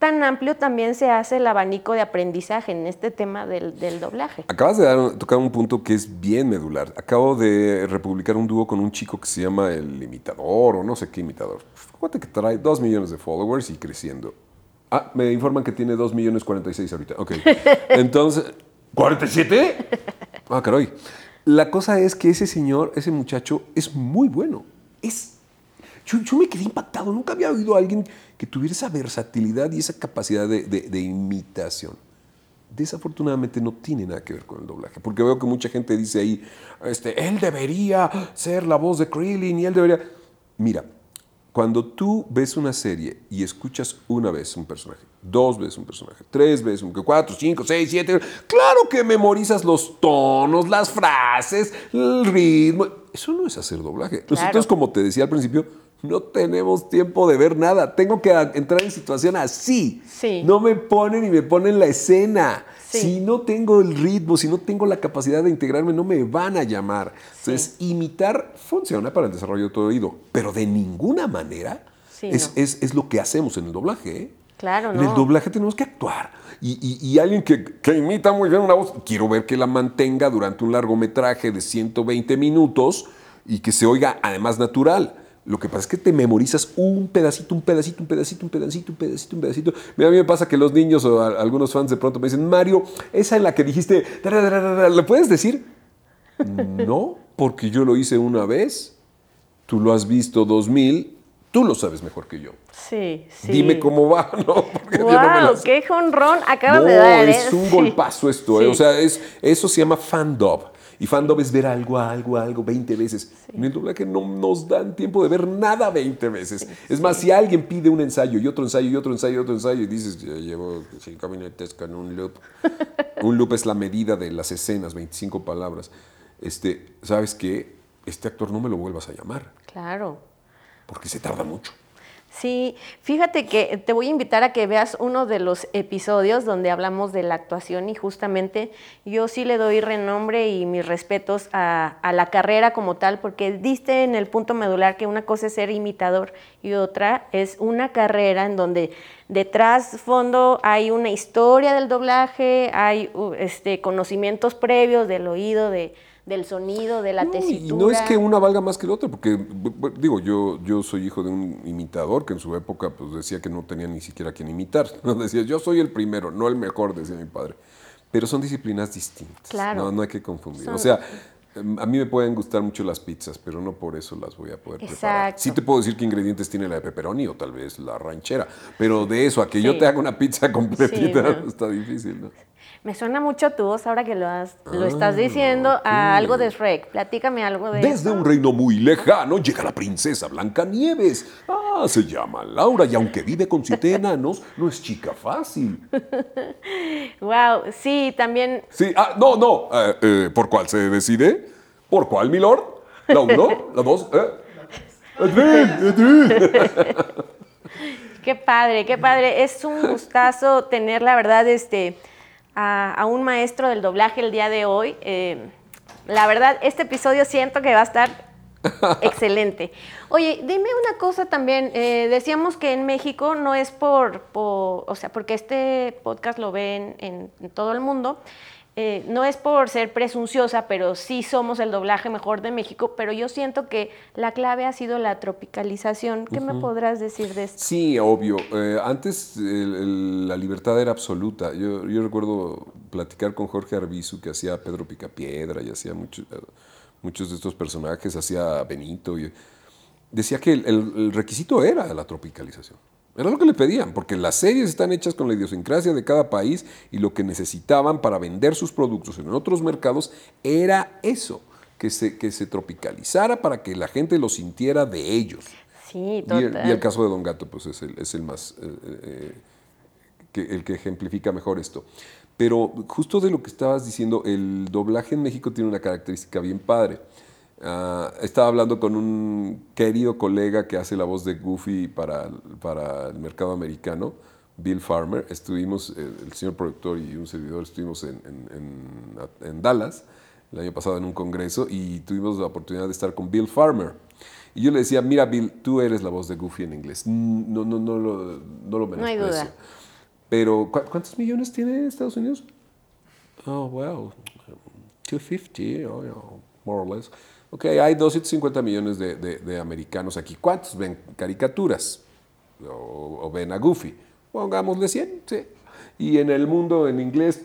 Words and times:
tan 0.00 0.22
amplio 0.24 0.56
también 0.56 0.94
se 0.94 1.08
hace 1.08 1.36
el 1.38 1.46
abanico 1.46 1.92
de 1.92 2.00
aprendizaje 2.02 2.72
en 2.72 2.86
este 2.86 3.10
tema 3.10 3.46
del, 3.46 3.78
del 3.78 4.00
doblaje. 4.00 4.44
Acabas 4.48 4.76
de 4.76 4.84
dar- 4.84 5.16
tocar 5.16 5.38
un 5.38 5.50
punto 5.50 5.82
que 5.82 5.94
es 5.94 6.20
bien 6.20 6.48
medular. 6.48 6.92
Acabo 6.96 7.36
de 7.36 7.86
republicar 7.88 8.36
un 8.36 8.46
dúo 8.46 8.66
con 8.66 8.80
un 8.80 8.90
chico 8.90 9.18
que 9.18 9.26
se 9.26 9.40
llama 9.42 9.72
El 9.72 10.02
Imitador 10.02 10.76
o 10.76 10.82
no 10.84 10.94
sé 10.96 11.08
qué 11.10 11.20
imitador. 11.20 11.62
Fíjate 11.74 12.20
que 12.20 12.26
trae 12.26 12.58
dos 12.58 12.80
millones 12.80 13.10
de 13.10 13.16
followers 13.18 13.70
y 13.70 13.76
creciendo. 13.76 14.34
Ah, 14.94 15.10
me 15.14 15.32
informan 15.32 15.64
que 15.64 15.72
tiene 15.72 15.96
2 15.96 16.14
millones 16.14 16.44
46 16.44 16.92
ahorita. 16.92 17.14
Ok. 17.18 17.32
Entonces, 17.88 18.44
¿47? 18.94 19.74
Ah, 20.48 20.62
caray. 20.62 20.92
La 21.44 21.68
cosa 21.68 21.98
es 21.98 22.14
que 22.14 22.30
ese 22.30 22.46
señor, 22.46 22.92
ese 22.94 23.10
muchacho, 23.10 23.62
es 23.74 23.92
muy 23.92 24.28
bueno. 24.28 24.64
Es. 25.02 25.38
Yo, 26.06 26.38
me 26.38 26.48
quedé 26.48 26.62
impactado. 26.62 27.12
Nunca 27.12 27.32
había 27.32 27.50
oído 27.50 27.74
a 27.74 27.78
alguien 27.78 28.04
que 28.38 28.46
tuviera 28.46 28.70
esa 28.70 28.88
versatilidad 28.88 29.72
y 29.72 29.80
esa 29.80 29.98
capacidad 29.98 30.48
de 30.48 31.00
imitación. 31.00 31.96
Desafortunadamente 32.70 33.60
no 33.60 33.72
tiene 33.72 34.06
nada 34.06 34.22
que 34.22 34.34
ver 34.34 34.44
con 34.46 34.60
el 34.60 34.66
doblaje, 34.66 35.00
porque 35.00 35.24
veo 35.24 35.40
que 35.40 35.46
mucha 35.46 35.68
gente 35.68 35.96
dice 35.96 36.20
ahí, 36.20 36.44
este, 36.84 37.26
él 37.26 37.40
debería 37.40 38.10
ser 38.34 38.64
la 38.64 38.76
voz 38.76 38.98
de 38.98 39.08
Krillin 39.08 39.58
y 39.58 39.66
él 39.66 39.74
debería... 39.74 40.00
Mira, 40.58 40.84
cuando 41.54 41.84
tú 41.84 42.26
ves 42.30 42.56
una 42.56 42.72
serie 42.72 43.16
y 43.30 43.44
escuchas 43.44 43.94
una 44.08 44.32
vez 44.32 44.56
un 44.56 44.64
personaje, 44.64 45.04
dos 45.22 45.56
veces 45.56 45.78
un 45.78 45.84
personaje, 45.84 46.24
tres 46.28 46.60
veces 46.64 46.82
un 46.82 46.92
cuatro, 46.92 47.36
cinco, 47.38 47.62
seis, 47.64 47.88
siete, 47.88 48.18
claro 48.48 48.88
que 48.90 49.04
memorizas 49.04 49.64
los 49.64 50.00
tonos, 50.00 50.68
las 50.68 50.90
frases, 50.90 51.72
el 51.92 52.24
ritmo. 52.24 52.88
Eso 53.12 53.32
no 53.32 53.46
es 53.46 53.56
hacer 53.56 53.80
doblaje. 53.80 54.26
Nosotros, 54.28 54.66
como 54.66 54.90
te 54.90 55.04
decía 55.04 55.22
al 55.22 55.30
principio, 55.30 55.64
no 56.02 56.20
tenemos 56.20 56.90
tiempo 56.90 57.28
de 57.28 57.36
ver 57.36 57.56
nada. 57.56 57.94
Tengo 57.94 58.20
que 58.20 58.32
entrar 58.54 58.82
en 58.82 58.90
situación 58.90 59.36
así. 59.36 60.02
Sí. 60.10 60.42
No 60.44 60.58
me 60.58 60.74
ponen 60.74 61.24
y 61.24 61.30
me 61.30 61.42
ponen 61.42 61.78
la 61.78 61.86
escena. 61.86 62.66
Sí. 62.94 63.00
Si 63.14 63.20
no 63.20 63.40
tengo 63.42 63.80
el 63.80 63.94
ritmo, 63.96 64.36
si 64.36 64.48
no 64.48 64.58
tengo 64.58 64.86
la 64.86 64.98
capacidad 64.98 65.42
de 65.42 65.50
integrarme, 65.50 65.92
no 65.92 66.04
me 66.04 66.22
van 66.24 66.56
a 66.56 66.62
llamar. 66.62 67.12
Entonces, 67.40 67.76
imitar 67.80 68.54
funciona 68.56 69.12
para 69.12 69.26
el 69.26 69.32
desarrollo 69.32 69.64
de 69.64 69.70
todo 69.70 69.86
oído, 69.86 70.14
pero 70.32 70.52
de 70.52 70.66
ninguna 70.66 71.26
manera 71.26 71.84
Sí, 72.10 72.28
es, 72.32 72.52
no. 72.56 72.62
es- 72.62 72.82
es 72.82 72.94
lo 72.94 73.08
que 73.08 73.20
hacemos 73.20 73.56
en 73.56 73.66
el 73.66 73.72
doblaje. 73.72 74.16
¿eh? 74.16 74.30
Claro, 74.56 74.92
En 74.92 74.96
no. 74.98 75.02
el 75.10 75.14
doblaje 75.14 75.50
tenemos 75.50 75.74
que 75.74 75.82
actuar. 75.82 76.30
Y, 76.60 76.78
y- 76.80 77.06
y 77.06 77.18
alguien 77.18 77.42
que, 77.42 77.64
que 77.64 77.98
imita 77.98 78.32
muy 78.32 78.48
bien 78.48 78.62
una 78.62 78.74
voz, 78.74 78.94
quiero 79.04 79.28
ver 79.28 79.44
que 79.44 79.56
la 79.56 79.66
mantenga 79.66 80.30
durante 80.30 80.64
un 80.64 80.70
largometraje 80.72 81.50
de 81.50 81.60
120 81.60 82.36
minutos 82.36 83.06
y 83.44 83.58
que 83.58 83.72
se 83.72 83.84
oiga 83.86 84.18
además 84.22 84.58
natural. 84.58 85.16
Lo 85.46 85.58
que 85.58 85.68
pasa 85.68 85.80
es 85.80 85.86
que 85.88 85.98
te 85.98 86.10
memorizas 86.12 86.70
un 86.76 87.06
pedacito, 87.08 87.54
un 87.54 87.60
pedacito, 87.60 88.02
un 88.02 88.06
pedacito, 88.06 88.46
un 88.46 88.48
pedacito, 88.50 88.92
un 88.92 88.96
pedacito, 88.96 89.36
un 89.36 89.42
pedacito. 89.42 89.74
Mira, 89.96 90.08
a 90.08 90.10
mí 90.10 90.16
me 90.16 90.24
pasa 90.24 90.48
que 90.48 90.56
los 90.56 90.72
niños 90.72 91.04
o 91.04 91.20
a- 91.20 91.38
algunos 91.40 91.70
fans 91.72 91.90
de 91.90 91.98
pronto 91.98 92.18
me 92.18 92.28
dicen, 92.28 92.48
Mario, 92.48 92.84
esa 93.12 93.36
en 93.36 93.42
la 93.42 93.54
que 93.54 93.62
dijiste, 93.62 94.04
¿le 94.90 95.02
puedes 95.02 95.28
decir? 95.28 95.64
No, 96.38 97.18
porque 97.36 97.70
yo 97.70 97.84
lo 97.84 97.96
hice 97.96 98.18
una 98.18 98.44
vez, 98.46 98.96
tú 99.66 99.78
lo 99.80 99.92
has 99.92 100.08
visto 100.08 100.44
dos 100.44 100.68
mil, 100.68 101.16
tú 101.52 101.62
lo 101.64 101.74
sabes 101.74 102.02
mejor 102.02 102.26
que 102.26 102.40
yo. 102.40 102.50
Sí, 102.72 103.26
sí. 103.28 103.52
Dime 103.52 103.78
cómo 103.78 104.08
va, 104.08 104.30
¿no? 104.46 104.64
Porque 104.64 104.98
yo 104.98 105.04
¡Wow! 105.04 105.12
no 105.14 105.52
me. 105.54 105.60
¡Qué 105.62 105.84
jonrón 105.86 106.38
acabas 106.48 106.80
No, 106.80 106.86
de 106.88 106.94
dar! 106.96 107.28
es 107.28 107.52
¿eh? 107.52 107.54
un 107.56 107.66
Sí. 107.66 107.70
golpazo 107.70 108.28
esto. 108.28 108.60
¿eh? 108.60 108.64
Sí. 108.64 108.70
O 108.70 108.74
sea, 108.74 108.98
es, 108.98 109.20
eso 109.42 109.68
se 109.68 109.80
llama 109.82 109.96
fandub. 109.96 110.62
Y 110.98 111.06
fandub 111.06 111.40
es 111.40 111.50
ver 111.52 111.66
algo, 111.66 111.98
algo, 111.98 112.36
algo 112.36 112.62
20 112.64 112.96
veces. 112.96 113.32
En 113.52 113.64
el 113.64 113.72
doblaje 113.72 114.06
no 114.06 114.26
nos 114.26 114.68
dan 114.68 114.94
tiempo 114.96 115.22
de 115.22 115.28
ver 115.28 115.46
nada 115.46 115.90
20 115.90 116.28
veces. 116.28 116.66
es 116.88 117.00
más, 117.00 117.16
si 117.16 117.30
alguien 117.30 117.66
pide 117.66 117.88
un 117.88 118.00
ensayo 118.00 118.38
y 118.38 118.46
otro 118.46 118.64
ensayo 118.64 118.88
y 118.88 118.96
otro 118.96 119.12
ensayo 119.12 119.34
y 119.34 119.38
otro 119.38 119.54
ensayo 119.54 119.82
y 119.82 119.86
dices, 119.86 120.18
ya 120.20 120.34
llevo 120.34 120.82
cinco 121.00 121.28
minutos 121.28 121.74
con 121.74 121.94
un 121.94 122.14
loop. 122.16 122.32
un 123.22 123.36
loop 123.38 123.52
es 123.54 123.66
la 123.66 123.74
medida 123.74 124.16
de 124.16 124.30
las 124.30 124.52
escenas, 124.52 124.94
25 124.94 125.44
palabras. 125.44 125.90
Este, 126.40 126.94
¿Sabes 127.02 127.34
qué? 127.34 127.76
Este 128.06 128.28
actor 128.28 128.50
no 128.50 128.60
me 128.60 128.68
lo 128.68 128.76
vuelvas 128.76 129.08
a 129.08 129.12
llamar 129.12 129.52
Claro. 129.72 130.18
porque 130.86 131.08
se 131.08 131.18
tarda 131.20 131.42
mucho. 131.44 131.72
Sí, 132.36 132.74
fíjate 133.00 133.46
que 133.46 133.76
te 133.76 133.92
voy 133.92 134.08
a 134.08 134.10
invitar 134.10 134.42
a 134.42 134.52
que 134.52 134.66
veas 134.66 134.96
uno 134.98 135.24
de 135.24 135.38
los 135.38 135.68
episodios 135.72 136.44
donde 136.44 136.72
hablamos 136.72 137.12
de 137.12 137.22
la 137.22 137.36
actuación 137.36 137.88
y 137.88 137.94
justamente 137.94 138.72
yo 139.04 139.28
sí 139.28 139.44
le 139.44 139.56
doy 139.56 139.80
renombre 139.80 140.48
y 140.48 140.66
mis 140.66 140.84
respetos 140.84 141.48
a, 141.52 141.96
a 142.02 142.12
la 142.12 142.30
carrera 142.30 142.72
como 142.72 142.96
tal, 142.96 143.20
porque 143.20 143.52
diste 143.52 144.02
en 144.02 144.16
el 144.16 144.26
punto 144.26 144.52
medular 144.52 144.96
que 144.96 145.06
una 145.06 145.22
cosa 145.22 145.46
es 145.46 145.54
ser 145.54 145.70
imitador 145.70 146.32
y 146.60 146.72
otra 146.72 147.28
es 147.30 147.56
una 147.60 147.92
carrera 147.92 148.46
en 148.46 148.56
donde 148.56 148.90
detrás 149.28 150.00
fondo 150.00 150.58
hay 150.64 150.90
una 150.90 151.10
historia 151.10 151.72
del 151.72 151.88
doblaje, 151.88 152.72
hay 152.74 153.10
uh, 153.14 153.34
este, 153.34 153.80
conocimientos 153.80 154.56
previos 154.56 155.06
del 155.06 155.28
oído, 155.28 155.70
de, 155.70 155.94
del 156.26 156.44
sonido, 156.46 157.02
de 157.02 157.12
la 157.12 157.24
No, 157.24 157.30
tesitura. 157.32 157.66
y 157.66 157.78
no 157.78 157.90
es 157.90 158.00
que 158.02 158.16
una 158.16 158.38
valga 158.38 158.60
más 158.62 158.78
que 158.78 158.86
la 158.86 158.94
otra, 158.94 159.08
porque 159.10 159.38
digo, 159.98 160.20
yo, 160.20 160.58
yo 160.64 160.82
soy 160.82 161.06
hijo 161.06 161.22
de 161.22 161.30
un 161.30 161.60
imitador 161.64 162.24
que 162.24 162.32
en 162.32 162.38
su 162.38 162.54
época 162.56 162.90
pues, 162.90 163.12
decía 163.14 163.40
que 163.40 163.50
no 163.50 163.62
tenía 163.64 163.86
ni 163.86 164.00
siquiera 164.00 164.32
quien 164.32 164.48
imitar. 164.48 164.88
¿no? 165.02 165.14
Decía, 165.14 165.42
yo 165.42 165.58
soy 165.58 165.80
el 165.80 165.90
primero, 165.90 166.30
no 166.30 166.48
el 166.48 166.56
mejor, 166.56 166.94
decía 166.94 167.16
mi 167.16 167.26
padre. 167.26 167.54
Pero 168.10 168.26
son 168.26 168.40
disciplinas 168.40 168.94
distintas. 168.94 169.48
Claro. 169.50 169.84
No, 169.84 169.92
no 169.92 170.02
hay 170.02 170.08
que 170.08 170.22
confundir. 170.22 170.64
Son- 170.64 170.74
O 170.74 170.78
sea, 170.78 171.00
em, 171.56 171.78
a 171.78 171.84
mí 171.84 171.98
me 171.98 172.06
pueden 172.06 172.34
gustar 172.34 172.62
mucho 172.62 172.84
las 172.84 173.00
pizzas, 173.00 173.36
pero 173.38 173.60
no 173.60 173.72
por 173.72 173.94
eso 173.96 174.16
las 174.16 174.36
voy 174.36 174.50
a 174.50 174.56
poder 174.56 174.78
preparar. 174.78 175.28
Exacto. 175.30 175.42
Sí 175.42 175.50
te 175.50 175.60
puedo 175.62 175.80
decir 175.80 175.96
qué 175.96 176.04
ingredientes 176.04 176.48
tiene 176.48 176.68
la 176.68 176.76
de 176.76 176.80
pepperoni 176.80 177.26
o 177.26 177.34
tal 177.34 177.52
vez 177.52 177.78
la 177.80 177.98
ranchera, 177.98 178.46
pero 178.78 179.04
de 179.04 179.26
eso 179.26 179.42
a 179.42 179.48
que 179.50 179.60
yo 179.60 179.76
te 179.76 179.86
haga 179.86 179.98
una 179.98 180.16
pizza 180.16 180.50
completita 180.52 181.22
no. 181.22 181.48
está 181.48 181.68
difícil, 181.68 182.20
¿no? 182.22 182.30
Me 182.84 182.94
suena 182.94 183.18
mucho 183.18 183.50
tu 183.52 183.64
voz 183.64 183.86
ahora 183.86 184.04
que 184.04 184.14
lo, 184.14 184.28
has- 184.28 184.56
lo 184.70 184.84
estás 184.84 185.14
Ah, 185.14 185.16
diciendo 185.16 185.70
ok. 185.76 185.80
a 185.86 186.16
algo 186.16 186.36
de 186.36 186.50
Shrek. 186.50 186.88
Platícame 186.88 187.42
algo 187.42 187.70
de 187.72 187.80
Desde 187.80 188.10
eso. 188.10 188.12
un 188.12 188.24
reino 188.26 188.52
muy 188.52 188.76
lejano 188.76 189.38
llega 189.38 189.62
la 189.64 189.72
princesa 189.72 190.28
Blancanieves. 190.28 191.26
Ah, 191.48 191.86
se 191.88 192.04
llama 192.04 192.44
Laura 192.44 192.84
y 192.84 192.94
aunque 192.94 193.22
vive 193.22 193.48
con 193.48 193.64
siete 193.64 193.94
enanos, 193.94 194.42
no 194.58 194.68
es 194.68 194.82
chica 194.82 195.12
fácil. 195.14 195.88
Wow, 197.20 197.62
sí, 197.72 198.12
también 198.16 198.62
Sí, 198.68 198.92
ah, 198.96 199.14
no, 199.16 199.36
no. 199.36 199.68
eh, 199.72 199.96
eh, 200.02 200.30
¿Por 200.34 200.48
cuál 200.50 200.68
se 200.68 200.76
decide? 200.90 201.48
¿Por 201.88 202.06
cuál, 202.08 202.28
milord? 202.28 202.62
¿La 203.08 203.20
uno? 203.20 203.70
¿La 203.74 203.82
dos? 203.82 204.08
¿Eh? 204.12 204.30
¡Edwin! 205.20 205.88
¡Edwin! 205.88 206.32
Qué 208.22 208.34
padre, 208.34 208.84
qué 208.84 208.98
padre. 208.98 209.42
Es 209.42 209.64
un 209.64 209.80
gustazo 209.86 210.64
tener, 210.64 211.00
la 211.02 211.16
verdad, 211.16 211.46
este, 211.48 211.96
a, 212.54 212.92
a 212.94 213.06
un 213.06 213.22
maestro 213.22 213.68
del 213.68 213.82
doblaje 213.82 214.20
el 214.20 214.30
día 214.30 214.48
de 214.48 214.64
hoy. 214.66 214.96
Eh, 215.00 215.48
la 216.06 216.26
verdad, 216.26 216.58
este 216.62 216.82
episodio 216.82 217.24
siento 217.24 217.62
que 217.62 217.72
va 217.74 217.80
a 217.80 217.84
estar 217.84 218.10
excelente. 219.02 219.72
Oye, 220.08 220.40
dime 220.42 220.68
una 220.88 220.98
cosa 220.98 221.26
también. 221.26 221.70
eh, 221.74 222.08
decíamos 222.10 222.56
que 222.56 222.72
en 222.72 222.86
México 222.86 223.34
no 223.34 223.54
es 223.54 223.70
por, 223.70 224.20
por- 224.22 224.84
o 224.86 224.94
sea, 224.94 225.10
porque 225.10 225.34
este 225.34 225.98
podcast 226.02 226.38
lo 226.38 226.52
ven 226.52 226.96
en, 226.98 227.30
en 227.40 227.50
todo 227.50 227.72
el 227.72 227.80
mundo. 227.80 228.20
Eh, 228.76 229.04
no 229.08 229.24
es 229.24 229.36
por 229.36 229.68
ser 229.68 229.92
presunciosa, 229.92 230.66
pero 230.66 230.96
sí 230.96 231.22
somos 231.22 231.60
el 231.60 231.70
doblaje 231.70 232.10
mejor 232.10 232.40
de 232.40 232.50
México, 232.50 232.94
pero 232.96 233.12
yo 233.12 233.28
siento 233.28 233.68
que 233.68 233.90
la 234.16 234.32
clave 234.32 234.64
ha 234.64 234.72
sido 234.72 234.98
la 234.98 235.20
tropicalización. 235.20 236.24
¿Qué 236.26 236.40
me 236.40 236.54
podrás 236.54 236.98
decir 236.98 237.34
de 237.34 237.44
esto? 237.44 237.58
Sí, 237.62 237.98
obvio. 238.00 238.36
Eh, 238.52 238.78
antes 238.82 239.36
el- 239.36 239.74
el- 239.76 240.28
la 240.28 240.36
libertad 240.36 240.80
era 240.80 240.90
absoluta. 240.90 241.52
Yo, 241.54 241.86
yo 241.86 242.02
recuerdo 242.02 242.66
platicar 242.90 243.32
con 243.34 243.46
Jorge 243.46 243.76
Arbizu, 243.76 244.20
que 244.20 244.30
hacía 244.30 244.60
Pedro 244.60 244.84
Picapiedra 244.86 245.62
y 245.62 245.70
hacía 245.70 245.94
muchos, 245.94 246.24
eh, 246.32 246.40
muchos 247.02 247.30
de 247.30 247.36
estos 247.36 247.54
personajes, 247.54 248.16
hacía 248.16 248.62
Benito. 248.64 249.16
Y, 249.18 249.32
decía 250.10 250.38
que 250.40 250.52
el 250.52 251.12
requisito 251.12 251.62
era 251.64 251.92
la 251.94 252.04
tropicalización. 252.04 252.78
Era 253.16 253.30
lo 253.30 253.38
que 253.38 253.44
le 253.44 253.54
pedían, 253.54 253.92
porque 253.92 254.16
las 254.16 254.34
series 254.34 254.68
están 254.68 254.92
hechas 254.92 255.14
con 255.14 255.28
la 255.28 255.34
idiosincrasia 255.34 255.92
de 255.92 256.04
cada 256.04 256.30
país 256.30 256.66
y 256.90 256.98
lo 256.98 257.14
que 257.14 257.22
necesitaban 257.22 258.00
para 258.00 258.18
vender 258.18 258.56
sus 258.56 258.72
productos 258.72 259.18
en 259.18 259.28
otros 259.30 259.62
mercados 259.62 260.12
era 260.42 260.98
eso, 261.02 261.40
que 261.78 261.90
se, 261.90 262.18
que 262.18 262.32
se 262.32 262.46
tropicalizara 262.46 263.40
para 263.40 263.62
que 263.62 263.76
la 263.76 263.86
gente 263.86 264.18
lo 264.18 264.28
sintiera 264.28 264.84
de 264.84 265.12
ellos. 265.12 265.44
Sí, 265.90 265.98
Y 265.98 266.16
el, 266.18 266.24
total. 266.24 266.68
y 266.68 266.70
el 266.72 266.80
caso 266.80 267.04
de 267.04 267.08
Don 267.08 267.22
Gato, 267.22 267.46
pues 267.46 267.66
es 267.66 267.82
el, 267.82 267.96
es 267.98 268.14
el 268.14 268.22
más, 268.22 268.56
eh, 268.60 268.76
eh, 268.84 269.34
que, 270.32 270.40
el 270.42 270.64
que 270.64 270.74
ejemplifica 270.74 271.30
mejor 271.30 271.60
esto. 271.60 271.84
Pero 272.36 272.72
justo 272.88 273.20
de 273.20 273.30
lo 273.30 273.42
que 273.42 273.50
estabas 273.50 273.86
diciendo, 273.86 274.22
el 274.24 274.66
doblaje 274.72 275.14
en 275.14 275.22
México 275.22 275.52
tiene 275.52 275.70
una 275.70 275.78
característica 275.78 276.40
bien 276.40 276.58
padre. 276.58 276.98
Ah, 277.66 278.12
estaba 278.20 278.48
hablando 278.48 278.78
con 278.78 278.94
un 278.94 279.64
querido 279.74 280.18
colega 280.18 280.68
que 280.68 280.76
hace 280.76 280.96
la 280.98 281.04
voz 281.04 281.24
de 281.24 281.34
Goofy 281.34 281.88
para, 281.88 282.28
para 282.60 283.08
el 283.08 283.18
mercado 283.18 283.52
americano, 283.52 284.12
Bill 284.58 284.80
Farmer. 284.80 285.24
Estuvimos, 285.30 285.94
eh, 285.96 286.12
el 286.26 286.32
señor 286.34 286.54
productor 286.56 286.98
y 286.98 287.16
un 287.16 287.26
servidor, 287.26 287.62
estuvimos 287.62 288.04
en, 288.04 288.20
en- 288.26 288.48
en- 288.54 289.48
en 289.48 289.62
Dallas 289.62 290.04
el 290.52 290.60
año 290.60 290.72
pasado 290.72 290.98
en 290.98 291.04
un 291.06 291.12
congreso 291.14 291.66
y 291.68 292.00
tuvimos 292.00 292.38
la 292.38 292.46
oportunidad 292.46 292.84
de 292.84 292.92
estar 292.92 293.14
con 293.14 293.30
Bill 293.30 293.48
Farmer. 293.48 293.92
Y 294.54 294.62
yo 294.62 294.70
le 294.70 294.80
decía, 294.80 295.00
mira 295.02 295.24
Bill, 295.24 295.50
tú 295.50 295.80
eres 295.80 296.02
la 296.02 296.10
voz 296.10 296.28
de 296.28 296.36
Goofy 296.36 296.64
en 296.64 296.74
inglés. 296.74 297.06
No, 297.06 297.64
no, 297.64 297.78
no, 297.80 297.98
lo, 297.98 298.40
no 298.68 298.78
lo 298.78 298.86
No 298.86 299.04
hay 299.06 299.16
menosprecio. 299.16 299.44
duda. 299.46 299.54
Pero, 300.28 300.68
¿cu- 300.70 300.82
¿cuántos 300.90 301.18
millones 301.18 301.50
tiene 301.50 301.86
Estados 301.86 302.16
Unidos? 302.18 302.44
Oh, 303.46 303.66
well, 303.66 304.10
250, 305.10 305.88
oh, 305.90 306.02
yeah, 306.02 306.12
more 306.64 306.80
or 306.82 306.86
less. 306.96 307.10
Ok, 307.54 307.66
hay 307.66 307.94
250 307.94 308.60
millones 308.62 308.98
de, 308.98 309.14
de- 309.14 309.38
de 309.38 309.60
americanos 309.60 310.16
aquí. 310.16 310.36
¿Cuántos 310.40 310.76
ven 310.76 310.98
caricaturas? 311.14 312.00
O, 312.68 313.20
o 313.22 313.30
ven 313.30 313.52
a 313.52 313.58
Goofy. 313.58 313.94
pongámosle 314.32 314.88
100, 314.88 315.22
sí. 315.26 315.46
Y 315.98 316.18
en 316.18 316.30
el 316.30 316.48
mundo 316.48 316.88
en 316.88 316.98
inglés, 316.98 317.42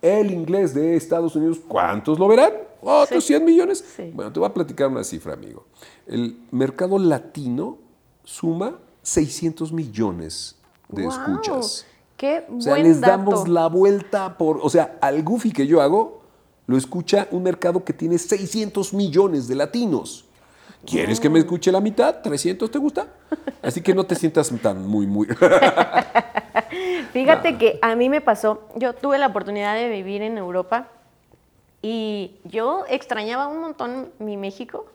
el 0.00 0.30
inglés 0.30 0.72
de 0.72 0.96
Estados 0.96 1.36
Unidos, 1.36 1.60
¿cuántos 1.68 2.18
lo 2.18 2.26
verán? 2.26 2.52
¿Otros 2.80 3.22
100 3.24 3.44
millones? 3.44 3.84
Sí. 3.94 4.10
Bueno, 4.14 4.32
te 4.32 4.40
voy 4.40 4.48
a 4.48 4.54
platicar 4.54 4.88
una 4.88 5.04
cifra, 5.04 5.34
amigo. 5.34 5.64
El 6.06 6.38
mercado 6.50 6.98
latino 6.98 7.76
suma 8.24 8.78
600 9.02 9.72
millones 9.72 10.56
de 10.88 11.04
escuchas. 11.06 11.84
Qué 12.16 12.44
O 12.50 12.60
sea, 12.62 12.72
buen 12.74 12.84
les 12.84 13.00
dato. 13.00 13.10
damos 13.12 13.48
la 13.48 13.66
vuelta 13.68 14.38
por. 14.38 14.60
O 14.62 14.70
sea, 14.70 14.96
al 15.02 15.22
Goofy 15.22 15.52
que 15.52 15.66
yo 15.66 15.82
hago, 15.82 16.22
lo 16.66 16.76
escucha 16.76 17.28
un 17.30 17.42
mercado 17.42 17.84
que 17.84 17.92
tiene 17.92 18.18
600 18.18 18.94
millones 18.94 19.48
de 19.48 19.54
latinos. 19.54 20.24
¿Quieres 20.86 21.18
que 21.18 21.30
me 21.30 21.38
escuche 21.38 21.72
la 21.72 21.80
mitad? 21.80 22.22
¿300 22.22 22.70
te 22.70 22.78
gusta? 22.78 23.08
Así 23.62 23.80
que 23.80 23.94
no 23.94 24.04
te 24.04 24.14
sientas 24.14 24.52
tan 24.62 24.86
muy, 24.86 25.06
muy. 25.06 25.26
Fíjate 27.12 27.56
que 27.56 27.78
a 27.80 27.94
mí 27.94 28.08
me 28.08 28.20
pasó, 28.20 28.68
yo 28.76 28.92
tuve 28.94 29.18
la 29.18 29.28
oportunidad 29.28 29.74
de 29.74 29.88
vivir 29.88 30.22
en 30.22 30.36
Europa 30.36 30.88
y 31.80 32.32
yo 32.44 32.84
extrañaba 32.88 33.46
un 33.46 33.60
montón 33.60 34.10
mi 34.18 34.36
México 34.36 34.86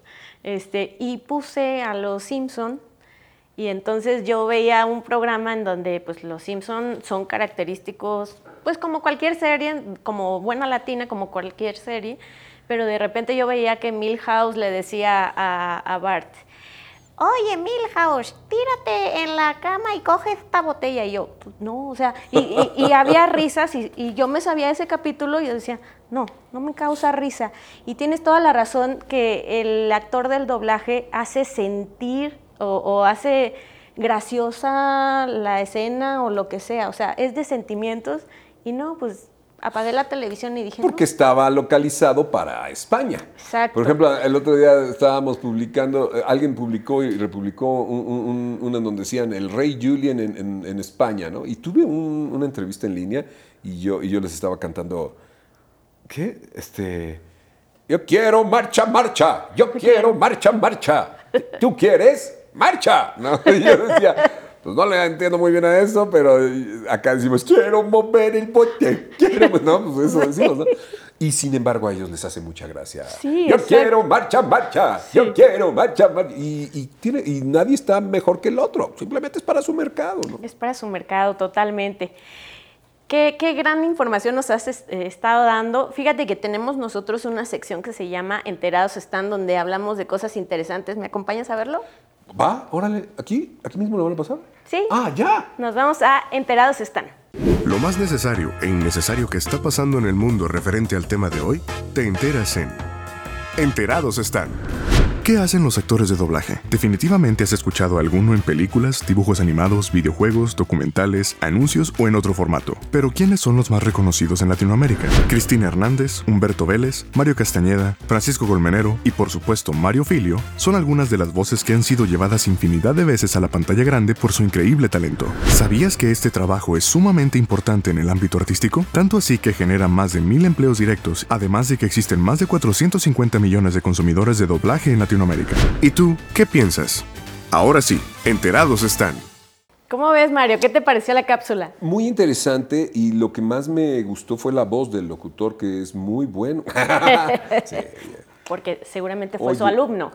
este, 0.43 0.95
y 0.99 1.17
puse 1.17 1.81
a 1.81 1.93
los 1.93 2.23
Simpson 2.23 2.79
y 3.59 3.67
entonces 3.67 4.23
yo 4.25 4.45
veía 4.45 4.85
un 4.85 5.01
programa 5.01 5.51
en 5.51 5.65
donde 5.65 5.99
pues 5.99 6.23
los 6.23 6.43
Simpson 6.43 6.99
son 7.03 7.25
característicos 7.25 8.37
pues 8.63 8.77
como 8.77 9.01
cualquier 9.01 9.35
serie, 9.35 9.83
como 10.03 10.39
buena 10.39 10.65
latina, 10.65 11.07
como 11.09 11.29
cualquier 11.29 11.75
serie, 11.75 12.17
pero 12.69 12.85
de 12.85 12.97
repente 12.97 13.35
yo 13.35 13.47
veía 13.47 13.75
que 13.77 13.91
Milhouse 13.91 14.55
le 14.55 14.71
decía 14.71 15.31
a, 15.35 15.79
a 15.79 15.97
Bart, 15.97 16.33
Oye, 17.21 17.57
Milhouse, 17.57 18.33
tírate 18.47 19.23
en 19.23 19.35
la 19.35 19.55
cama 19.59 19.93
y 19.93 19.99
coge 19.99 20.31
esta 20.31 20.61
botella. 20.61 21.03
Y 21.03 21.11
yo, 21.11 21.27
"Pues, 21.43 21.53
no, 21.59 21.89
o 21.89 21.95
sea, 21.95 22.13
y, 22.31 22.39
y- 22.39 22.71
y 22.85 22.91
había 22.93 23.25
risas 23.41 23.75
y, 23.75 23.91
y 23.97 24.13
yo 24.13 24.29
me 24.29 24.39
sabía 24.39 24.69
ese 24.69 24.87
capítulo 24.87 25.41
y 25.41 25.47
yo 25.47 25.53
decía, 25.53 25.81
no, 26.11 26.27
no 26.53 26.61
me 26.61 26.73
causa 26.73 27.11
risa. 27.11 27.51
Y 27.85 27.95
tienes 27.95 28.23
toda 28.23 28.39
la 28.39 28.53
razón 28.53 28.99
que 29.09 29.59
el 29.59 29.91
actor 29.91 30.29
del 30.29 30.47
doblaje 30.47 31.09
hace 31.11 31.43
sentir 31.43 32.39
o, 32.59 32.65
o 32.77 33.03
hace 33.03 33.55
graciosa 33.95 35.25
la 35.27 35.61
escena 35.61 36.23
o 36.23 36.29
lo 36.29 36.47
que 36.47 36.59
sea. 36.59 36.89
O 36.89 36.93
sea, 36.93 37.11
es 37.13 37.35
de 37.35 37.43
sentimientos 37.43 38.23
y 38.63 38.71
no, 38.73 38.97
pues 38.97 39.29
apagué 39.61 39.91
la 39.91 40.05
televisión 40.07 40.57
y 40.57 40.63
dije, 40.63 40.81
Porque 40.81 41.03
estaba 41.03 41.49
localizado 41.49 42.31
para 42.31 42.69
España. 42.69 43.17
Exacto. 43.33 43.73
Por 43.73 43.83
ejemplo, 43.83 44.17
el 44.17 44.35
otro 44.35 44.55
día 44.55 44.85
estábamos 44.85 45.37
publicando, 45.37 46.15
eh, 46.15 46.23
alguien 46.25 46.55
publicó 46.55 47.03
y 47.03 47.17
republicó 47.17 47.81
un, 47.83 48.07
un- 48.07 48.73
un- 48.75 48.83
donde 48.83 49.01
decían 49.01 49.33
el 49.33 49.49
rey 49.49 49.77
Julian 49.81 50.19
en, 50.19 50.37
en- 50.37 50.65
en 50.65 50.79
España, 50.79 51.29
¿no? 51.29 51.45
Y 51.45 51.57
tuve 51.57 51.83
un- 51.83 52.31
una 52.33 52.45
entrevista 52.45 52.87
en 52.87 52.95
línea 52.95 53.25
y 53.63 53.79
yo, 53.81 54.01
y 54.01 54.07
yo 54.09 54.21
les 54.21 54.33
estaba 54.33 54.57
cantando, 54.57 55.17
¿qué? 56.07 56.39
Este, 56.55 57.19
yo 57.89 58.05
quiero 58.05 58.45
marcha, 58.45 58.85
marcha, 58.85 59.49
yo 59.57 59.71
quiero 59.73 60.13
marcha, 60.13 60.51
marcha. 60.53 61.17
¿Tú 61.59 61.75
quieres? 61.75 62.38
¡Marcha! 62.53 63.13
¿No? 63.17 63.39
Y 63.45 63.61
yo 63.63 63.77
decía, 63.87 64.15
pues 64.63 64.75
no 64.75 64.85
le 64.85 65.03
entiendo 65.05 65.37
muy 65.37 65.51
bien 65.51 65.65
a 65.65 65.77
eso, 65.79 66.09
pero 66.09 66.37
acá 66.89 67.15
decimos, 67.15 67.43
quiero 67.43 67.81
mover 67.83 68.35
el 68.35 68.47
bote, 68.47 69.09
quiero, 69.17 69.49
no, 69.63 69.93
pues 69.93 70.07
eso 70.09 70.19
decimos, 70.19 70.57
¿no? 70.57 70.65
Y 71.21 71.33
sin 71.33 71.53
embargo 71.53 71.87
a 71.89 71.93
ellos 71.93 72.09
les 72.09 72.23
hace 72.23 72.39
mucha 72.39 72.65
gracia. 72.67 73.03
Sí, 73.03 73.47
yo 73.49 73.55
exacto. 73.55 73.67
quiero 73.67 74.03
marcha, 74.03 74.41
marcha, 74.41 75.01
yo 75.11 75.33
quiero 75.33 75.69
marcha, 75.73 76.07
marcha. 76.07 76.33
Y, 76.35 76.69
y 76.73 76.85
tiene, 77.01 77.21
y 77.25 77.41
nadie 77.41 77.75
está 77.75 77.99
mejor 77.99 78.39
que 78.39 78.47
el 78.47 78.57
otro, 78.57 78.93
simplemente 78.97 79.37
es 79.39 79.43
para 79.43 79.61
su 79.61 79.73
mercado, 79.73 80.21
¿no? 80.29 80.39
Es 80.41 80.55
para 80.55 80.73
su 80.73 80.87
mercado, 80.87 81.35
totalmente. 81.35 82.13
Qué, 83.09 83.35
qué 83.39 83.53
gran 83.53 83.83
información 83.83 84.35
nos 84.35 84.49
has 84.49 84.67
es- 84.69 84.85
eh, 84.87 85.07
estado 85.07 85.43
dando. 85.43 85.91
Fíjate 85.91 86.25
que 86.27 86.35
tenemos 86.37 86.77
nosotros 86.77 87.25
una 87.25 87.43
sección 87.45 87.81
que 87.81 87.91
se 87.91 88.07
llama 88.07 88.39
Enterados 88.45 88.95
Están, 88.97 89.29
donde 89.29 89.57
hablamos 89.57 89.97
de 89.97 90.05
cosas 90.07 90.37
interesantes. 90.37 90.95
¿Me 90.95 91.07
acompañas 91.07 91.49
a 91.49 91.55
verlo? 91.55 91.81
Va, 92.39 92.67
órale, 92.71 93.09
aquí, 93.17 93.57
aquí 93.63 93.77
mismo 93.77 93.97
lo 93.97 94.03
van 94.03 94.13
a 94.13 94.17
pasar. 94.17 94.37
Sí. 94.65 94.85
Ah, 94.91 95.11
ya. 95.15 95.53
Nos 95.57 95.75
vamos 95.75 96.01
a 96.01 96.23
Enterados 96.31 96.81
Están. 96.81 97.07
Lo 97.65 97.77
más 97.79 97.97
necesario 97.97 98.51
e 98.61 98.67
innecesario 98.67 99.27
que 99.27 99.37
está 99.37 99.61
pasando 99.61 99.97
en 99.99 100.05
el 100.05 100.15
mundo 100.15 100.47
referente 100.47 100.95
al 100.95 101.07
tema 101.07 101.29
de 101.29 101.41
hoy, 101.41 101.61
te 101.93 102.07
enteras 102.07 102.57
en 102.57 102.69
Enterados 103.59 104.17
están. 104.19 104.47
¿Qué 105.29 105.37
hacen 105.37 105.63
los 105.63 105.77
actores 105.77 106.09
de 106.09 106.15
doblaje? 106.15 106.59
Definitivamente 106.71 107.43
has 107.43 107.53
escuchado 107.53 107.99
alguno 107.99 108.33
en 108.33 108.41
películas, 108.41 109.03
dibujos 109.07 109.39
animados, 109.39 109.91
videojuegos, 109.91 110.55
documentales, 110.55 111.37
anuncios 111.39 111.93
o 111.99 112.07
en 112.07 112.15
otro 112.15 112.33
formato. 112.33 112.75
Pero 112.89 113.11
¿quiénes 113.11 113.39
son 113.39 113.55
los 113.55 113.69
más 113.69 113.83
reconocidos 113.83 114.41
en 114.41 114.49
Latinoamérica? 114.49 115.07
Cristina 115.27 115.67
Hernández, 115.67 116.23
Humberto 116.25 116.65
Vélez, 116.65 117.05
Mario 117.13 117.35
Castañeda, 117.35 117.95
Francisco 118.07 118.47
Golmenero 118.47 118.97
y 119.03 119.11
por 119.11 119.29
supuesto 119.29 119.71
Mario 119.71 120.03
Filio 120.03 120.41
son 120.55 120.73
algunas 120.73 121.11
de 121.11 121.19
las 121.19 121.31
voces 121.31 121.63
que 121.63 121.73
han 121.73 121.83
sido 121.83 122.05
llevadas 122.05 122.47
infinidad 122.47 122.95
de 122.95 123.03
veces 123.03 123.35
a 123.35 123.39
la 123.39 123.49
pantalla 123.49 123.83
grande 123.83 124.15
por 124.15 124.31
su 124.31 124.41
increíble 124.41 124.89
talento. 124.89 125.27
¿Sabías 125.49 125.95
que 125.95 126.09
este 126.09 126.31
trabajo 126.31 126.75
es 126.75 126.85
sumamente 126.85 127.37
importante 127.37 127.91
en 127.91 127.99
el 127.99 128.09
ámbito 128.09 128.39
artístico? 128.39 128.83
Tanto 128.91 129.17
así 129.17 129.37
que 129.37 129.53
genera 129.53 129.87
más 129.87 130.13
de 130.13 130.21
mil 130.21 130.45
empleos 130.45 130.79
directos, 130.79 131.27
además 131.29 131.69
de 131.69 131.77
que 131.77 131.85
existen 131.85 132.19
más 132.19 132.39
de 132.39 132.47
450 132.47 133.37
millones 133.37 133.48
de 133.49 133.81
consumidores 133.81 134.37
de 134.37 134.45
doblaje 134.45 134.91
en 134.93 134.99
Latinoamérica. 134.99 135.55
¿Y 135.81 135.89
tú 135.89 136.15
qué 136.35 136.45
piensas? 136.45 137.03
Ahora 137.49 137.81
sí, 137.81 137.99
enterados 138.23 138.83
están. 138.83 139.15
¿Cómo 139.89 140.11
ves, 140.11 140.31
Mario? 140.31 140.59
¿Qué 140.59 140.69
te 140.69 140.81
pareció 140.81 141.15
la 141.15 141.23
cápsula? 141.25 141.71
Muy 141.81 142.05
interesante 142.07 142.91
y 142.93 143.11
lo 143.11 143.33
que 143.33 143.41
más 143.41 143.67
me 143.67 144.03
gustó 144.03 144.37
fue 144.37 144.53
la 144.53 144.65
voz 144.65 144.91
del 144.91 145.07
locutor, 145.07 145.57
que 145.57 145.81
es 145.81 145.95
muy 145.95 146.27
bueno. 146.27 146.63
Sí, 147.65 147.77
Porque 148.47 148.81
seguramente 148.85 149.39
fue 149.39 149.55
su 149.55 149.65
alumno. 149.65 150.11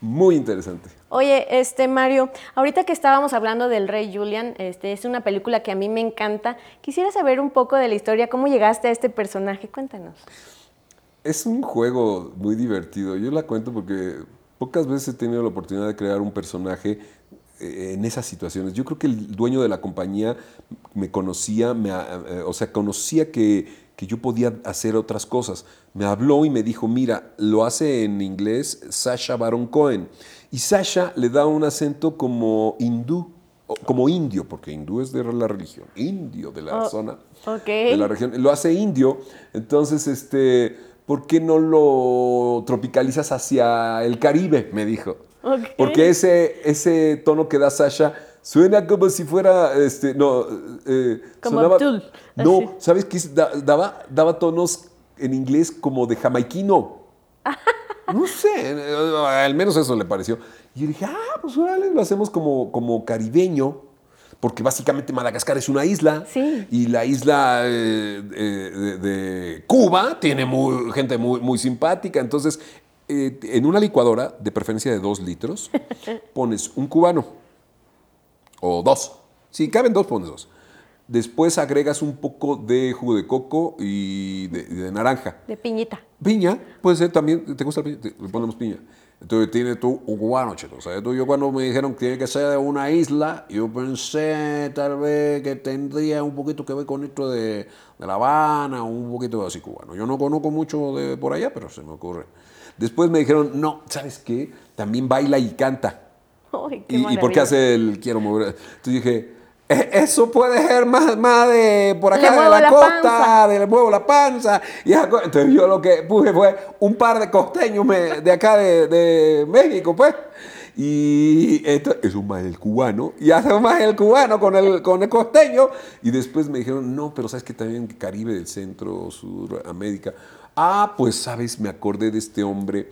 muy 0.00 0.34
interesante. 0.34 0.90
Oye, 1.10 1.46
este 1.60 1.86
Mario, 1.86 2.28
ahorita 2.56 2.82
que 2.82 2.92
estábamos 2.92 3.34
hablando 3.34 3.68
del 3.68 3.86
Rey 3.86 4.12
Julian, 4.12 4.54
este 4.58 4.92
es 4.92 5.04
una 5.04 5.20
película 5.20 5.60
que 5.62 5.70
a 5.70 5.76
mí 5.76 5.88
me 5.88 6.00
encanta. 6.00 6.56
Quisiera 6.80 7.12
saber 7.12 7.38
un 7.38 7.50
poco 7.50 7.76
de 7.76 7.86
la 7.86 7.94
historia, 7.94 8.26
cómo 8.26 8.48
llegaste 8.48 8.88
a 8.88 8.90
este 8.90 9.10
personaje. 9.10 9.68
Cuéntanos. 9.68 10.16
Es 11.24 11.46
un 11.46 11.62
juego 11.62 12.32
muy 12.36 12.54
divertido. 12.54 13.16
Yo 13.16 13.30
la 13.30 13.44
cuento 13.44 13.72
porque 13.72 14.16
pocas 14.58 14.86
veces 14.86 15.08
he 15.14 15.16
tenido 15.16 15.42
la 15.42 15.48
oportunidad 15.48 15.86
de 15.86 15.96
crear 15.96 16.20
un 16.20 16.30
personaje 16.32 16.98
eh, 17.60 17.94
en 17.94 18.04
esas 18.04 18.26
situaciones. 18.26 18.74
Yo 18.74 18.84
creo 18.84 18.98
que 18.98 19.06
el 19.06 19.34
dueño 19.34 19.62
de 19.62 19.68
la 19.68 19.80
compañía 19.80 20.36
me 20.94 21.10
conocía, 21.10 21.72
me, 21.74 21.90
a- 21.90 22.22
eh, 22.28 22.42
o 22.46 22.52
sea, 22.52 22.70
conocía 22.72 23.30
que, 23.32 23.66
que 23.96 24.06
yo 24.06 24.18
podía 24.18 24.54
hacer 24.64 24.96
otras 24.96 25.24
cosas. 25.24 25.64
Me 25.94 26.04
habló 26.04 26.44
y 26.44 26.50
me 26.50 26.62
dijo, 26.62 26.88
mira, 26.88 27.32
lo 27.38 27.64
hace 27.64 28.04
en 28.04 28.20
inglés 28.20 28.80
Sasha 28.90 29.36
Baron 29.36 29.66
Cohen. 29.66 30.08
Y 30.50 30.58
Sasha 30.58 31.12
le 31.16 31.30
da 31.30 31.46
un 31.46 31.64
acento 31.64 32.16
como 32.18 32.76
hindú, 32.78 33.32
como 33.86 34.08
indio, 34.10 34.46
porque 34.46 34.72
hindú 34.72 35.00
es 35.00 35.10
de 35.10 35.24
la 35.24 35.48
religión, 35.48 35.86
indio 35.96 36.50
de 36.50 36.60
la 36.62 36.82
Oh, 36.84 36.88
zona 36.90 37.18
de 37.90 37.96
la 37.96 38.08
región. 38.08 38.32
Lo 38.42 38.50
hace 38.50 38.72
indio, 38.74 39.18
entonces, 39.54 40.06
este, 40.06 40.76
¿por 41.06 41.26
qué 41.26 41.40
no 41.40 41.58
lo 41.58 42.64
tropicalizas 42.66 43.32
hacia 43.32 44.02
el 44.04 44.18
Caribe? 44.18 44.70
Me 44.72 44.84
dijo. 44.86 45.16
Porque 45.76 46.08
ese, 46.08 46.60
ese 46.64 47.16
tono 47.24 47.48
que 47.48 47.58
da 47.58 47.70
Sasha 47.70 48.14
suena 48.40 48.86
como 48.86 49.10
si 49.10 49.24
fuera, 49.24 49.74
este, 49.74 50.14
no, 50.14 50.44
eh, 50.86 51.20
Como 51.42 51.56
sonaba- 51.60 51.74
Abdul, 51.76 52.02
No, 52.36 52.56
así. 52.58 52.68
¿sabes 52.78 53.04
qué? 53.04 53.18
Da- 53.34 53.52
daba, 53.62 54.04
daba 54.08 54.38
tonos 54.38 54.86
en 55.18 55.34
inglés 55.34 55.70
como 55.70 56.06
de 56.06 56.16
jamaiquino. 56.16 57.02
No 58.12 58.26
sé, 58.26 58.76
al 59.26 59.54
menos 59.54 59.78
eso 59.78 59.96
le 59.96 60.04
pareció. 60.04 60.38
Y 60.74 60.82
yo 60.82 60.88
dije, 60.88 61.06
ah, 61.06 61.38
pues 61.40 61.56
órale, 61.56 61.90
lo 61.90 62.02
hacemos 62.02 62.28
como, 62.28 62.70
como 62.70 63.02
caribeño, 63.06 63.78
porque 64.40 64.62
básicamente 64.62 65.12
Madagascar 65.12 65.56
es 65.58 65.68
una 65.68 65.84
isla. 65.84 66.24
Sí. 66.28 66.66
Y 66.70 66.86
la 66.86 67.04
isla 67.04 67.62
eh, 67.64 68.22
eh, 68.34 68.70
de, 68.74 68.98
de 68.98 69.64
Cuba 69.66 70.18
tiene 70.20 70.44
muy- 70.44 70.92
gente 70.92 71.16
muy, 71.18 71.40
muy 71.40 71.58
simpática. 71.58 72.20
Entonces, 72.20 72.58
eh, 73.08 73.38
en 73.42 73.66
una 73.66 73.80
licuadora, 73.80 74.34
de 74.40 74.50
preferencia 74.50 74.90
de 74.92 74.98
dos 74.98 75.20
litros, 75.20 75.70
pones 76.34 76.70
un 76.76 76.86
cubano 76.86 77.24
o 78.60 78.82
dos. 78.82 79.12
Si 79.50 79.68
caben 79.70 79.92
dos, 79.92 80.06
pones 80.06 80.28
dos. 80.28 80.48
Después 81.06 81.58
agregas 81.58 82.00
un 82.00 82.16
poco 82.16 82.56
de 82.56 82.92
jugo 82.94 83.14
de 83.16 83.26
coco 83.26 83.76
y 83.78 84.46
de- 84.48 84.64
de 84.64 84.92
naranja. 84.92 85.36
De 85.46 85.56
piñita. 85.56 86.00
Piña, 86.22 86.58
puede 86.80 86.96
ser 86.96 87.12
también, 87.12 87.54
¿te 87.56 87.62
gusta 87.64 87.82
la 87.82 87.84
piña? 87.84 87.98
Le 88.20 88.28
ponemos 88.30 88.56
piña. 88.56 88.78
Entonces 89.20 89.50
tiene 89.50 89.76
tú 89.76 90.02
un 90.06 90.18
cubano, 90.18 90.54
cheto. 90.54 90.76
O 90.76 90.80
sea, 90.82 91.00
tú- 91.02 91.14
yo 91.14 91.26
cuando 91.26 91.50
me 91.50 91.62
dijeron 91.62 91.92
que 91.94 91.98
tiene 92.00 92.18
que 92.18 92.26
ser 92.26 92.50
de 92.50 92.56
una 92.58 92.90
isla, 92.90 93.46
yo 93.48 93.68
pensé 93.72 94.70
tal 94.74 94.98
vez 94.98 95.42
que 95.42 95.56
tendría 95.56 96.22
un 96.22 96.34
poquito 96.34 96.64
que 96.66 96.74
ver 96.74 96.84
con 96.84 97.04
esto 97.04 97.30
de, 97.30 97.66
de 97.98 98.06
La 98.06 98.14
Habana, 98.14 98.82
un 98.82 99.10
poquito 99.10 99.46
así 99.46 99.60
cubano. 99.60 99.94
Yo 99.94 100.06
no 100.06 100.18
conozco 100.18 100.50
mucho 100.50 100.94
de 100.96 101.16
por 101.16 101.32
allá, 101.32 101.52
pero 101.54 101.70
se 101.70 101.82
me 101.82 101.92
ocurre. 101.92 102.26
Después 102.76 103.08
me 103.08 103.20
dijeron, 103.20 103.52
no, 103.54 103.82
¿sabes 103.88 104.18
qué? 104.18 104.52
También 104.74 105.08
baila 105.08 105.38
y 105.38 105.50
canta. 105.50 106.02
Ay, 106.52 106.84
qué 106.86 106.96
¿Y, 106.96 107.14
y 107.14 107.16
por 107.18 107.32
qué 107.32 107.40
hace 107.40 107.74
el 107.74 108.00
quiero 108.00 108.20
mover? 108.20 108.48
Entonces 108.48 108.92
dije, 108.92 109.16
"E- 109.16 109.34
Eso 109.92 110.30
puede 110.30 110.66
ser 110.66 110.84
más, 110.86 111.16
más 111.16 111.48
de 111.48 111.96
por 112.00 112.12
acá 112.12 112.30
de 112.32 112.50
la, 112.50 112.60
la 112.60 112.68
costa, 112.70 113.00
panza. 113.02 113.48
de 113.48 113.58
le 113.60 113.66
muevo 113.66 113.90
la 113.90 114.04
panza. 114.06 114.60
Y 114.84 114.92
entonces 114.92 115.52
yo 115.52 115.66
lo 115.66 115.80
que 115.80 116.02
puse 116.02 116.32
fue 116.32 116.54
un 116.80 116.94
par 116.96 117.18
de 117.18 117.30
costeños 117.30 117.84
me- 117.84 118.20
de 118.20 118.30
acá 118.32 118.56
de, 118.58 118.86
de 118.88 119.46
México, 119.46 119.96
pues. 119.96 120.14
Y 120.76 121.62
esto 121.64 121.96
es 122.02 122.14
un 122.14 122.26
más 122.26 122.44
el 122.44 122.58
cubano. 122.58 123.12
Y 123.18 123.30
hace 123.30 123.52
un 123.52 123.62
más 123.62 123.80
el 123.80 123.94
cubano 123.96 124.38
con 124.40 124.56
el, 124.56 124.82
con 124.82 125.02
el 125.02 125.08
costeño. 125.08 125.70
Y 126.02 126.10
después 126.10 126.48
me 126.48 126.58
dijeron, 126.58 126.94
no, 126.94 127.14
pero 127.14 127.28
sabes 127.28 127.44
que 127.44 127.54
también 127.54 127.86
Caribe 127.86 128.34
del 128.34 128.46
Centro, 128.46 129.10
Sudamérica. 129.10 130.12
Ah, 130.56 130.94
pues 130.96 131.14
sabes, 131.16 131.58
me 131.60 131.68
acordé 131.68 132.10
de 132.10 132.18
este 132.18 132.42
hombre 132.42 132.90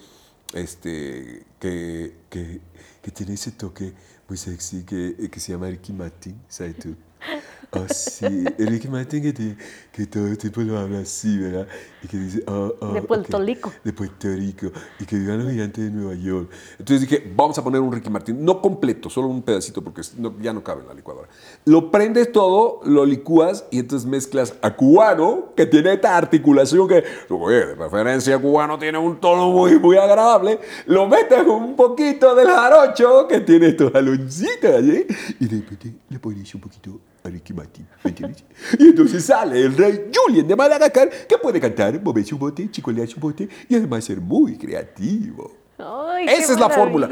este, 0.54 1.44
que, 1.58 2.14
que, 2.30 2.60
que 3.02 3.10
tiene 3.10 3.34
ese 3.34 3.50
toque 3.52 3.92
muy 4.28 4.36
sexy 4.36 4.84
que, 4.84 5.28
que 5.30 5.40
se 5.40 5.52
llama 5.52 5.68
Ricky 5.68 5.92
Martin, 5.92 6.40
¿sabes 6.48 6.78
tú? 6.78 6.96
Ah, 7.74 7.86
sí, 7.88 8.26
el 8.58 8.66
Ricky 8.66 8.86
Martin 8.88 9.22
que, 9.22 9.32
te- 9.32 9.56
que 9.92 10.06
todo 10.06 10.26
el 10.26 10.36
tiempo 10.36 10.60
lo 10.60 10.78
habla 10.78 10.98
así, 10.98 11.38
¿verdad? 11.38 11.66
Y 12.02 12.06
que 12.06 12.18
dice, 12.18 12.42
ah, 12.46 12.68
ah, 12.82 12.92
De 12.92 13.00
Puerto 13.00 13.38
ok, 13.38 13.42
Rico. 13.44 13.72
De 13.82 13.92
Puerto 13.94 14.28
Rico. 14.28 14.70
Y 15.00 15.06
que 15.06 15.16
vivan 15.16 15.38
los 15.42 15.50
gigantes 15.50 15.82
de 15.84 15.90
Nueva 15.90 16.14
York. 16.14 16.50
Entonces 16.78 17.00
dije, 17.08 17.32
vamos 17.34 17.56
a 17.56 17.64
poner 17.64 17.80
un 17.80 17.90
Ricky 17.90 18.10
Martin, 18.10 18.44
no 18.44 18.60
completo, 18.60 19.08
solo 19.08 19.28
un 19.28 19.40
pedacito 19.40 19.82
porque 19.82 20.02
no- 20.18 20.34
ya 20.42 20.52
no 20.52 20.62
cabe 20.62 20.82
en 20.82 20.88
la 20.88 20.92
licuadora. 20.94 21.28
Lo 21.64 21.90
prendes 21.90 22.30
todo, 22.30 22.80
lo 22.84 23.06
licúas 23.06 23.64
y 23.70 23.78
entonces 23.78 24.06
mezclas 24.06 24.54
a 24.60 24.76
cubano, 24.76 25.54
que 25.56 25.64
tiene 25.64 25.94
esta 25.94 26.14
articulación 26.14 26.86
que, 26.88 27.02
oye, 27.30 27.66
de 27.68 27.74
preferencia 27.74 28.38
cubano 28.38 28.78
tiene 28.78 28.98
un 28.98 29.18
tono 29.18 29.50
muy, 29.50 29.78
muy 29.78 29.96
agradable. 29.96 30.58
Lo 30.84 31.08
metes 31.08 31.42
con 31.44 31.62
un 31.62 31.74
poquito 31.76 32.34
del 32.34 32.48
jarocho, 32.48 33.26
que 33.28 33.40
tiene 33.40 33.68
estos 33.68 33.92
jaloncitos 33.92 34.74
allí. 34.74 35.06
Y 35.40 35.46
de 35.46 35.56
repente 35.56 35.94
le 36.10 36.18
pones 36.18 36.54
un 36.54 36.60
poquito 36.60 37.00
a 37.24 37.28
Ricky 37.28 37.52
Martin, 37.52 37.61
¿me 38.02 38.10
entiendes? 38.10 38.44
Y 38.78 38.88
entonces 38.88 39.24
sale 39.24 39.60
el 39.60 39.76
rey 39.76 40.10
Julien 40.14 40.46
de 40.46 40.56
Madagascar, 40.56 41.10
que 41.10 41.38
puede 41.38 41.60
cantar, 41.60 42.00
moverse 42.02 42.34
un 42.34 42.40
bote, 42.40 42.70
chicolearse 42.70 43.14
un 43.14 43.20
bote 43.20 43.48
y 43.68 43.74
además 43.74 44.04
ser 44.04 44.20
muy 44.20 44.56
creativo. 44.56 45.52
Ay, 45.78 46.26
Esa 46.28 46.52
es 46.52 46.60
la 46.60 46.70
fórmula. 46.70 47.08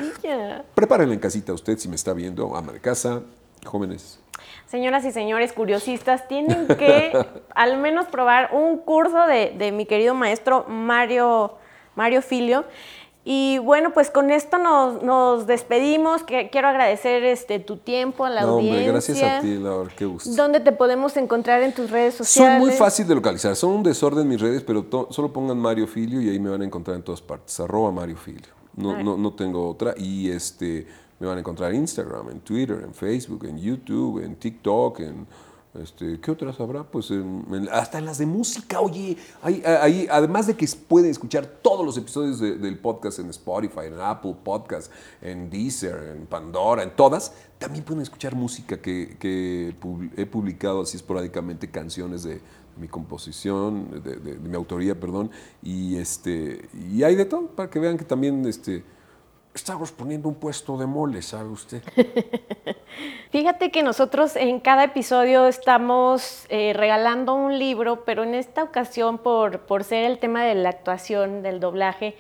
Prepárenla 0.75 1.15
en 1.15 1.21
casita 1.21 1.53
usted 1.53 1.79
si 1.79 1.89
me 1.89 1.97
está 1.97 2.13
viendo, 2.13 2.55
ama 2.57 2.73
de 2.73 2.81
casa, 2.81 3.23
jóvenes. 3.65 4.21
Señoras 4.67 5.05
y 5.05 5.11
señores 5.11 5.53
curiosistas, 5.53 6.29
tienen 6.29 6.67
que 6.67 7.13
al 7.55 7.79
menos 7.79 8.07
probar 8.07 8.51
un 8.53 8.79
curso 8.79 9.27
de, 9.27 9.55
de 9.59 9.73
mi 9.73 9.87
querido 9.87 10.15
maestro 10.15 10.65
Mario, 10.69 11.55
Mario 11.97 12.23
Filio. 12.23 12.65
Y 13.23 13.59
bueno, 13.59 13.93
pues 13.93 14.11
con 14.11 14.31
esto 14.31 14.59
nos, 14.59 15.03
nos 15.03 15.47
despedimos. 15.47 16.23
Quiero 16.25 16.69
agradecer 16.69 17.23
este, 17.25 17.59
tu 17.59 17.77
tiempo 17.77 18.25
a 18.25 18.31
la 18.31 18.43
No, 18.43 18.49
audiencia. 18.55 18.79
hombre, 18.79 18.93
gracias 18.93 19.23
a 19.23 19.41
ti, 19.41 19.55
Laura, 19.57 19.91
qué 19.95 20.07
gusto. 20.07 20.31
¿Dónde 20.35 20.61
te 20.61 20.73
podemos 20.73 21.17
encontrar 21.19 21.63
en 21.63 21.75
tus 21.75 21.91
redes 21.91 22.15
Son 22.15 22.27
sociales? 22.27 22.59
muy 22.61 22.71
fácil 22.73 23.07
de 23.07 23.15
localizar, 23.15 23.55
son 23.57 23.73
un 23.73 23.83
desorden 23.83 24.27
mis 24.27 24.41
redes, 24.41 24.63
pero 24.63 24.85
to- 24.85 25.09
solo 25.11 25.31
pongan 25.33 25.59
Mario 25.59 25.87
Filio 25.87 26.21
y 26.23 26.31
ahí 26.31 26.39
me 26.41 26.49
van 26.49 26.63
a 26.63 26.65
encontrar 26.65 26.97
en 26.97 27.03
todas 27.03 27.21
partes. 27.21 27.61
Arroba 27.61 27.93
Mario 27.93 28.17
Filio. 28.17 28.49
No, 28.75 29.03
no, 29.03 29.19
no 29.19 29.35
tengo 29.35 29.69
otra. 29.69 29.95
Y 29.99 30.31
este 30.31 30.87
me 31.19 31.27
van 31.27 31.37
a 31.37 31.41
encontrar 31.41 31.73
en 31.73 31.81
Instagram, 31.81 32.31
en 32.31 32.41
Twitter, 32.41 32.81
en 32.83 32.95
Facebook, 32.95 33.45
en 33.45 33.59
YouTube, 33.59 34.25
en 34.25 34.37
TikTok, 34.37 35.01
en 35.01 35.27
este, 35.75 36.19
¿qué 36.21 36.31
otras 36.33 36.59
habrá? 36.61 36.83
Pues 36.85 37.11
en- 37.11 37.69
hasta 37.71 37.99
en 37.99 38.05
las 38.07 38.19
de 38.19 38.27
música, 38.27 38.81
oye, 38.81 39.17
ahí, 39.43 39.63
además 40.11 40.47
de 40.49 40.55
que 40.57 40.67
pueden 40.89 41.11
escuchar 41.11 41.47
todos 41.47 41.87
los 41.87 41.97
episodios 41.97 42.41
de- 42.41 42.57
del 42.57 42.79
podcast 42.79 43.21
en 43.21 43.31
Spotify, 43.31 43.87
en 43.87 44.01
Apple 44.01 44.35
Podcast, 44.43 44.91
en 45.23 45.49
Deezer, 45.49 46.17
en 46.17 46.27
Pandora, 46.27 46.83
en 46.83 46.95
todas, 46.97 47.33
también 47.59 47.85
pueden 47.85 48.03
escuchar 48.03 48.35
música 48.35 48.79
que, 48.81 49.17
que 49.21 49.75
he 50.17 50.27
publicado 50.27 50.83
así 50.83 50.97
esporádicamente, 50.97 51.71
canciones 51.71 52.23
de 52.25 52.41
mi 52.77 52.89
composición, 52.89 54.03
de, 54.03 54.17
de- 54.17 54.35
de 54.39 54.49
mi 54.49 54.57
autoría, 54.57 54.99
perdón, 54.99 55.31
y, 55.63 55.97
este, 55.97 56.69
y 56.91 57.03
hay 57.03 57.15
de 57.15 57.27
todo, 57.27 57.47
para 57.49 57.69
que 57.71 57.79
vean 57.79 57.97
que 57.99 58.05
también 58.05 58.45
este, 58.47 58.83
estamos 59.55 59.91
poniendo 59.93 60.29
un 60.29 60.35
puesto 60.35 60.77
de 60.77 60.87
mole, 60.87 61.23
¿sabe 61.23 61.49
usted? 61.51 61.83
Fíjate 63.31 63.71
que 63.71 63.83
nosotros 63.83 64.37
en 64.37 64.61
cada 64.61 64.85
episodio 64.85 65.47
estamos 65.47 66.47
eh, 66.49 66.73
regalando 66.75 67.35
un 67.35 67.59
libro, 67.59 68.05
pero 68.05 68.23
en 68.23 68.35
esta 68.35 68.63
ocasión, 68.63 69.19
por, 69.19 69.61
por 69.61 69.85
ser 69.85 70.05
el 70.05 70.19
tema 70.19 70.45
de 70.45 70.55
la 70.55 70.71
actuación, 70.71 71.43
del 71.43 71.61
doblaje, 71.61 72.17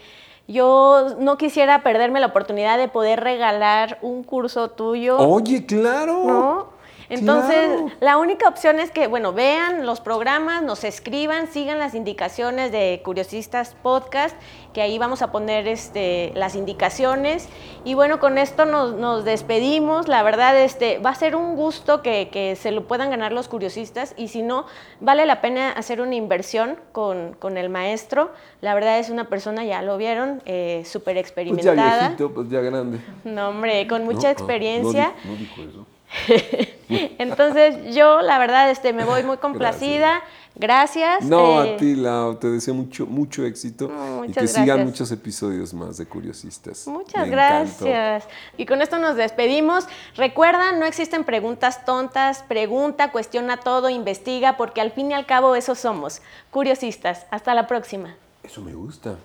yo 0.49 1.17
no 1.19 1.37
quisiera 1.37 1.83
perderme 1.83 2.19
la 2.19 2.27
oportunidad 2.27 2.77
de 2.77 2.89
poder 2.89 3.21
regalar 3.21 3.99
un 4.03 4.25
curso 4.25 4.71
tuyo. 4.71 5.19
Oye, 5.19 5.65
claro. 5.65 6.25
¿no? 6.27 6.80
Entonces, 7.11 7.67
Claro. 7.67 7.91
la 8.01 8.17
única 8.19 8.49
opción 8.49 8.79
es 8.79 8.91
que, 8.91 9.07
bueno, 9.09 9.33
vean 9.33 9.85
los 9.85 10.01
programas, 10.01 10.63
nos 10.63 10.85
escriban, 10.85 11.49
sigan 11.49 11.79
las 11.79 11.95
indicaciones 11.95 12.71
de 12.73 13.01
Curiosistas 13.05 13.75
Podcast, 13.83 14.37
que 14.73 14.81
ahí 14.81 14.97
vamos 14.99 15.21
a 15.21 15.33
poner 15.33 15.67
este, 15.67 16.31
las 16.37 16.55
indicaciones. 16.55 17.49
Y 17.85 17.95
bueno, 17.95 18.21
con 18.21 18.39
esto 18.39 18.65
nos, 18.65 18.95
nos 18.95 19.25
despedimos. 19.25 20.07
La 20.07 20.23
verdad, 20.23 20.57
este, 20.61 20.99
va 20.99 21.11
a 21.11 21.15
ser 21.17 21.35
un 21.35 21.57
gusto 21.57 22.01
que, 22.03 22.29
que 22.31 22.55
se 22.55 22.71
lo 22.71 22.85
puedan 22.87 23.11
ganar 23.11 23.33
los 23.33 23.49
curiosistas. 23.49 24.15
Y 24.17 24.29
si 24.29 24.43
no, 24.43 24.67
vale 25.01 25.27
la 25.27 25.41
pena 25.41 25.73
hacer 25.73 26.01
una 26.01 26.15
inversión 26.15 26.79
con, 26.93 27.35
con 27.41 27.57
el 27.59 27.69
maestro. 27.71 28.31
La 28.61 28.73
verdad 28.75 28.99
es 29.01 29.11
una 29.11 29.29
persona, 29.29 29.65
ya 29.65 29.83
lo 29.83 29.97
vieron, 29.97 30.43
eh, 30.47 30.85
súper 30.87 31.15
Pues 31.15 31.17
ya 31.17 31.21
experimentada. 31.21 31.99
viejito, 32.09 32.33
pues 32.33 32.49
ya 32.49 32.61
grande. 32.61 33.01
no, 33.25 33.49
hombre, 33.49 33.87
con 33.89 34.05
mucha 34.05 34.31
experiencia. 34.31 35.13
No 35.25 35.35
dijo 35.35 35.63
eso. 35.63 35.87
Entonces 37.19 37.95
yo 37.95 38.21
la 38.23 38.39
verdad 38.39 38.71
este, 38.71 38.93
me 38.93 39.05
voy 39.05 39.23
muy 39.23 39.37
complacida. 39.39 40.23
Gracias. 40.57 41.25
No, 41.25 41.63
eh, 41.63 41.75
a 41.75 41.77
ti, 41.77 41.95
Lau, 41.95 42.35
te 42.35 42.49
deseo 42.49 42.75
mucho, 42.75 43.07
mucho 43.07 43.47
éxito 43.47 43.89
No, 43.89 44.25
y 44.25 44.29
muchas 44.29 44.43
que 44.43 44.49
sigan 44.49 44.85
muchos 44.85 45.11
episodios 45.13 45.73
más 45.73 45.97
de 45.97 46.07
Curiosistas. 46.07 46.87
Muchas 46.87 47.27
Me 47.29 47.33
encantó. 47.33 47.85
gracias. 47.85 48.25
Y 48.59 48.67
con 48.67 48.83
esto 48.83 48.99
nos 48.99 49.17
despedimos. 49.17 49.87
Recuerda, 50.17 50.73
no 50.73 50.85
existen 50.87 51.25
preguntas 51.25 51.85
tontas. 51.85 52.43
Pregunta, 52.43 53.13
cuestiona 53.13 53.59
todo, 53.59 53.89
investiga, 53.89 54.57
porque 54.57 54.81
al 54.81 54.91
fin 54.91 55.13
y 55.13 55.15
al 55.15 55.25
cabo 55.25 55.55
eso 55.55 55.75
somos. 55.75 56.21
Curiosistas. 56.51 57.27
Hasta 57.31 57.55
la 57.55 57.67
próxima. 57.67 58.17
Eso 58.43 58.61
me 58.61 58.75
gusta. 58.75 59.17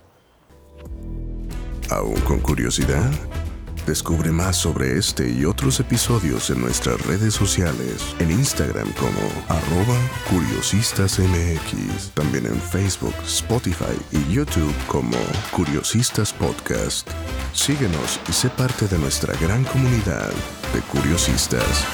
¿Aún 1.90 2.20
con 2.22 2.40
curiosidad? 2.40 3.12
Descubre 3.86 4.32
más 4.32 4.58
sobre 4.58 4.98
este 4.98 5.30
y 5.30 5.46
otros 5.46 5.80
episodios 5.80 6.50
en 6.50 6.60
nuestras 6.60 7.00
redes 7.06 7.36
sociales, 7.36 8.16
en 8.18 8.32
Instagram 8.32 8.92
como 8.94 9.22
arroba 9.48 10.00
curiosistasmx, 10.28 12.10
también 12.16 12.48
en 12.48 12.60
Facebook, 12.60 13.14
Spotify 13.24 13.96
y 14.12 14.34
YouTube 14.34 14.74
como 14.88 15.18
Curiosistas 15.52 16.34
Podcast. 16.34 17.08
Síguenos 17.54 18.20
y 18.28 18.34
sé 18.34 18.50
parte 18.50 18.88
de 18.88 18.98
nuestra 18.98 19.36
gran 19.40 19.64
comunidad 19.66 20.32
de 20.74 20.82
curiosistas. 20.92 21.86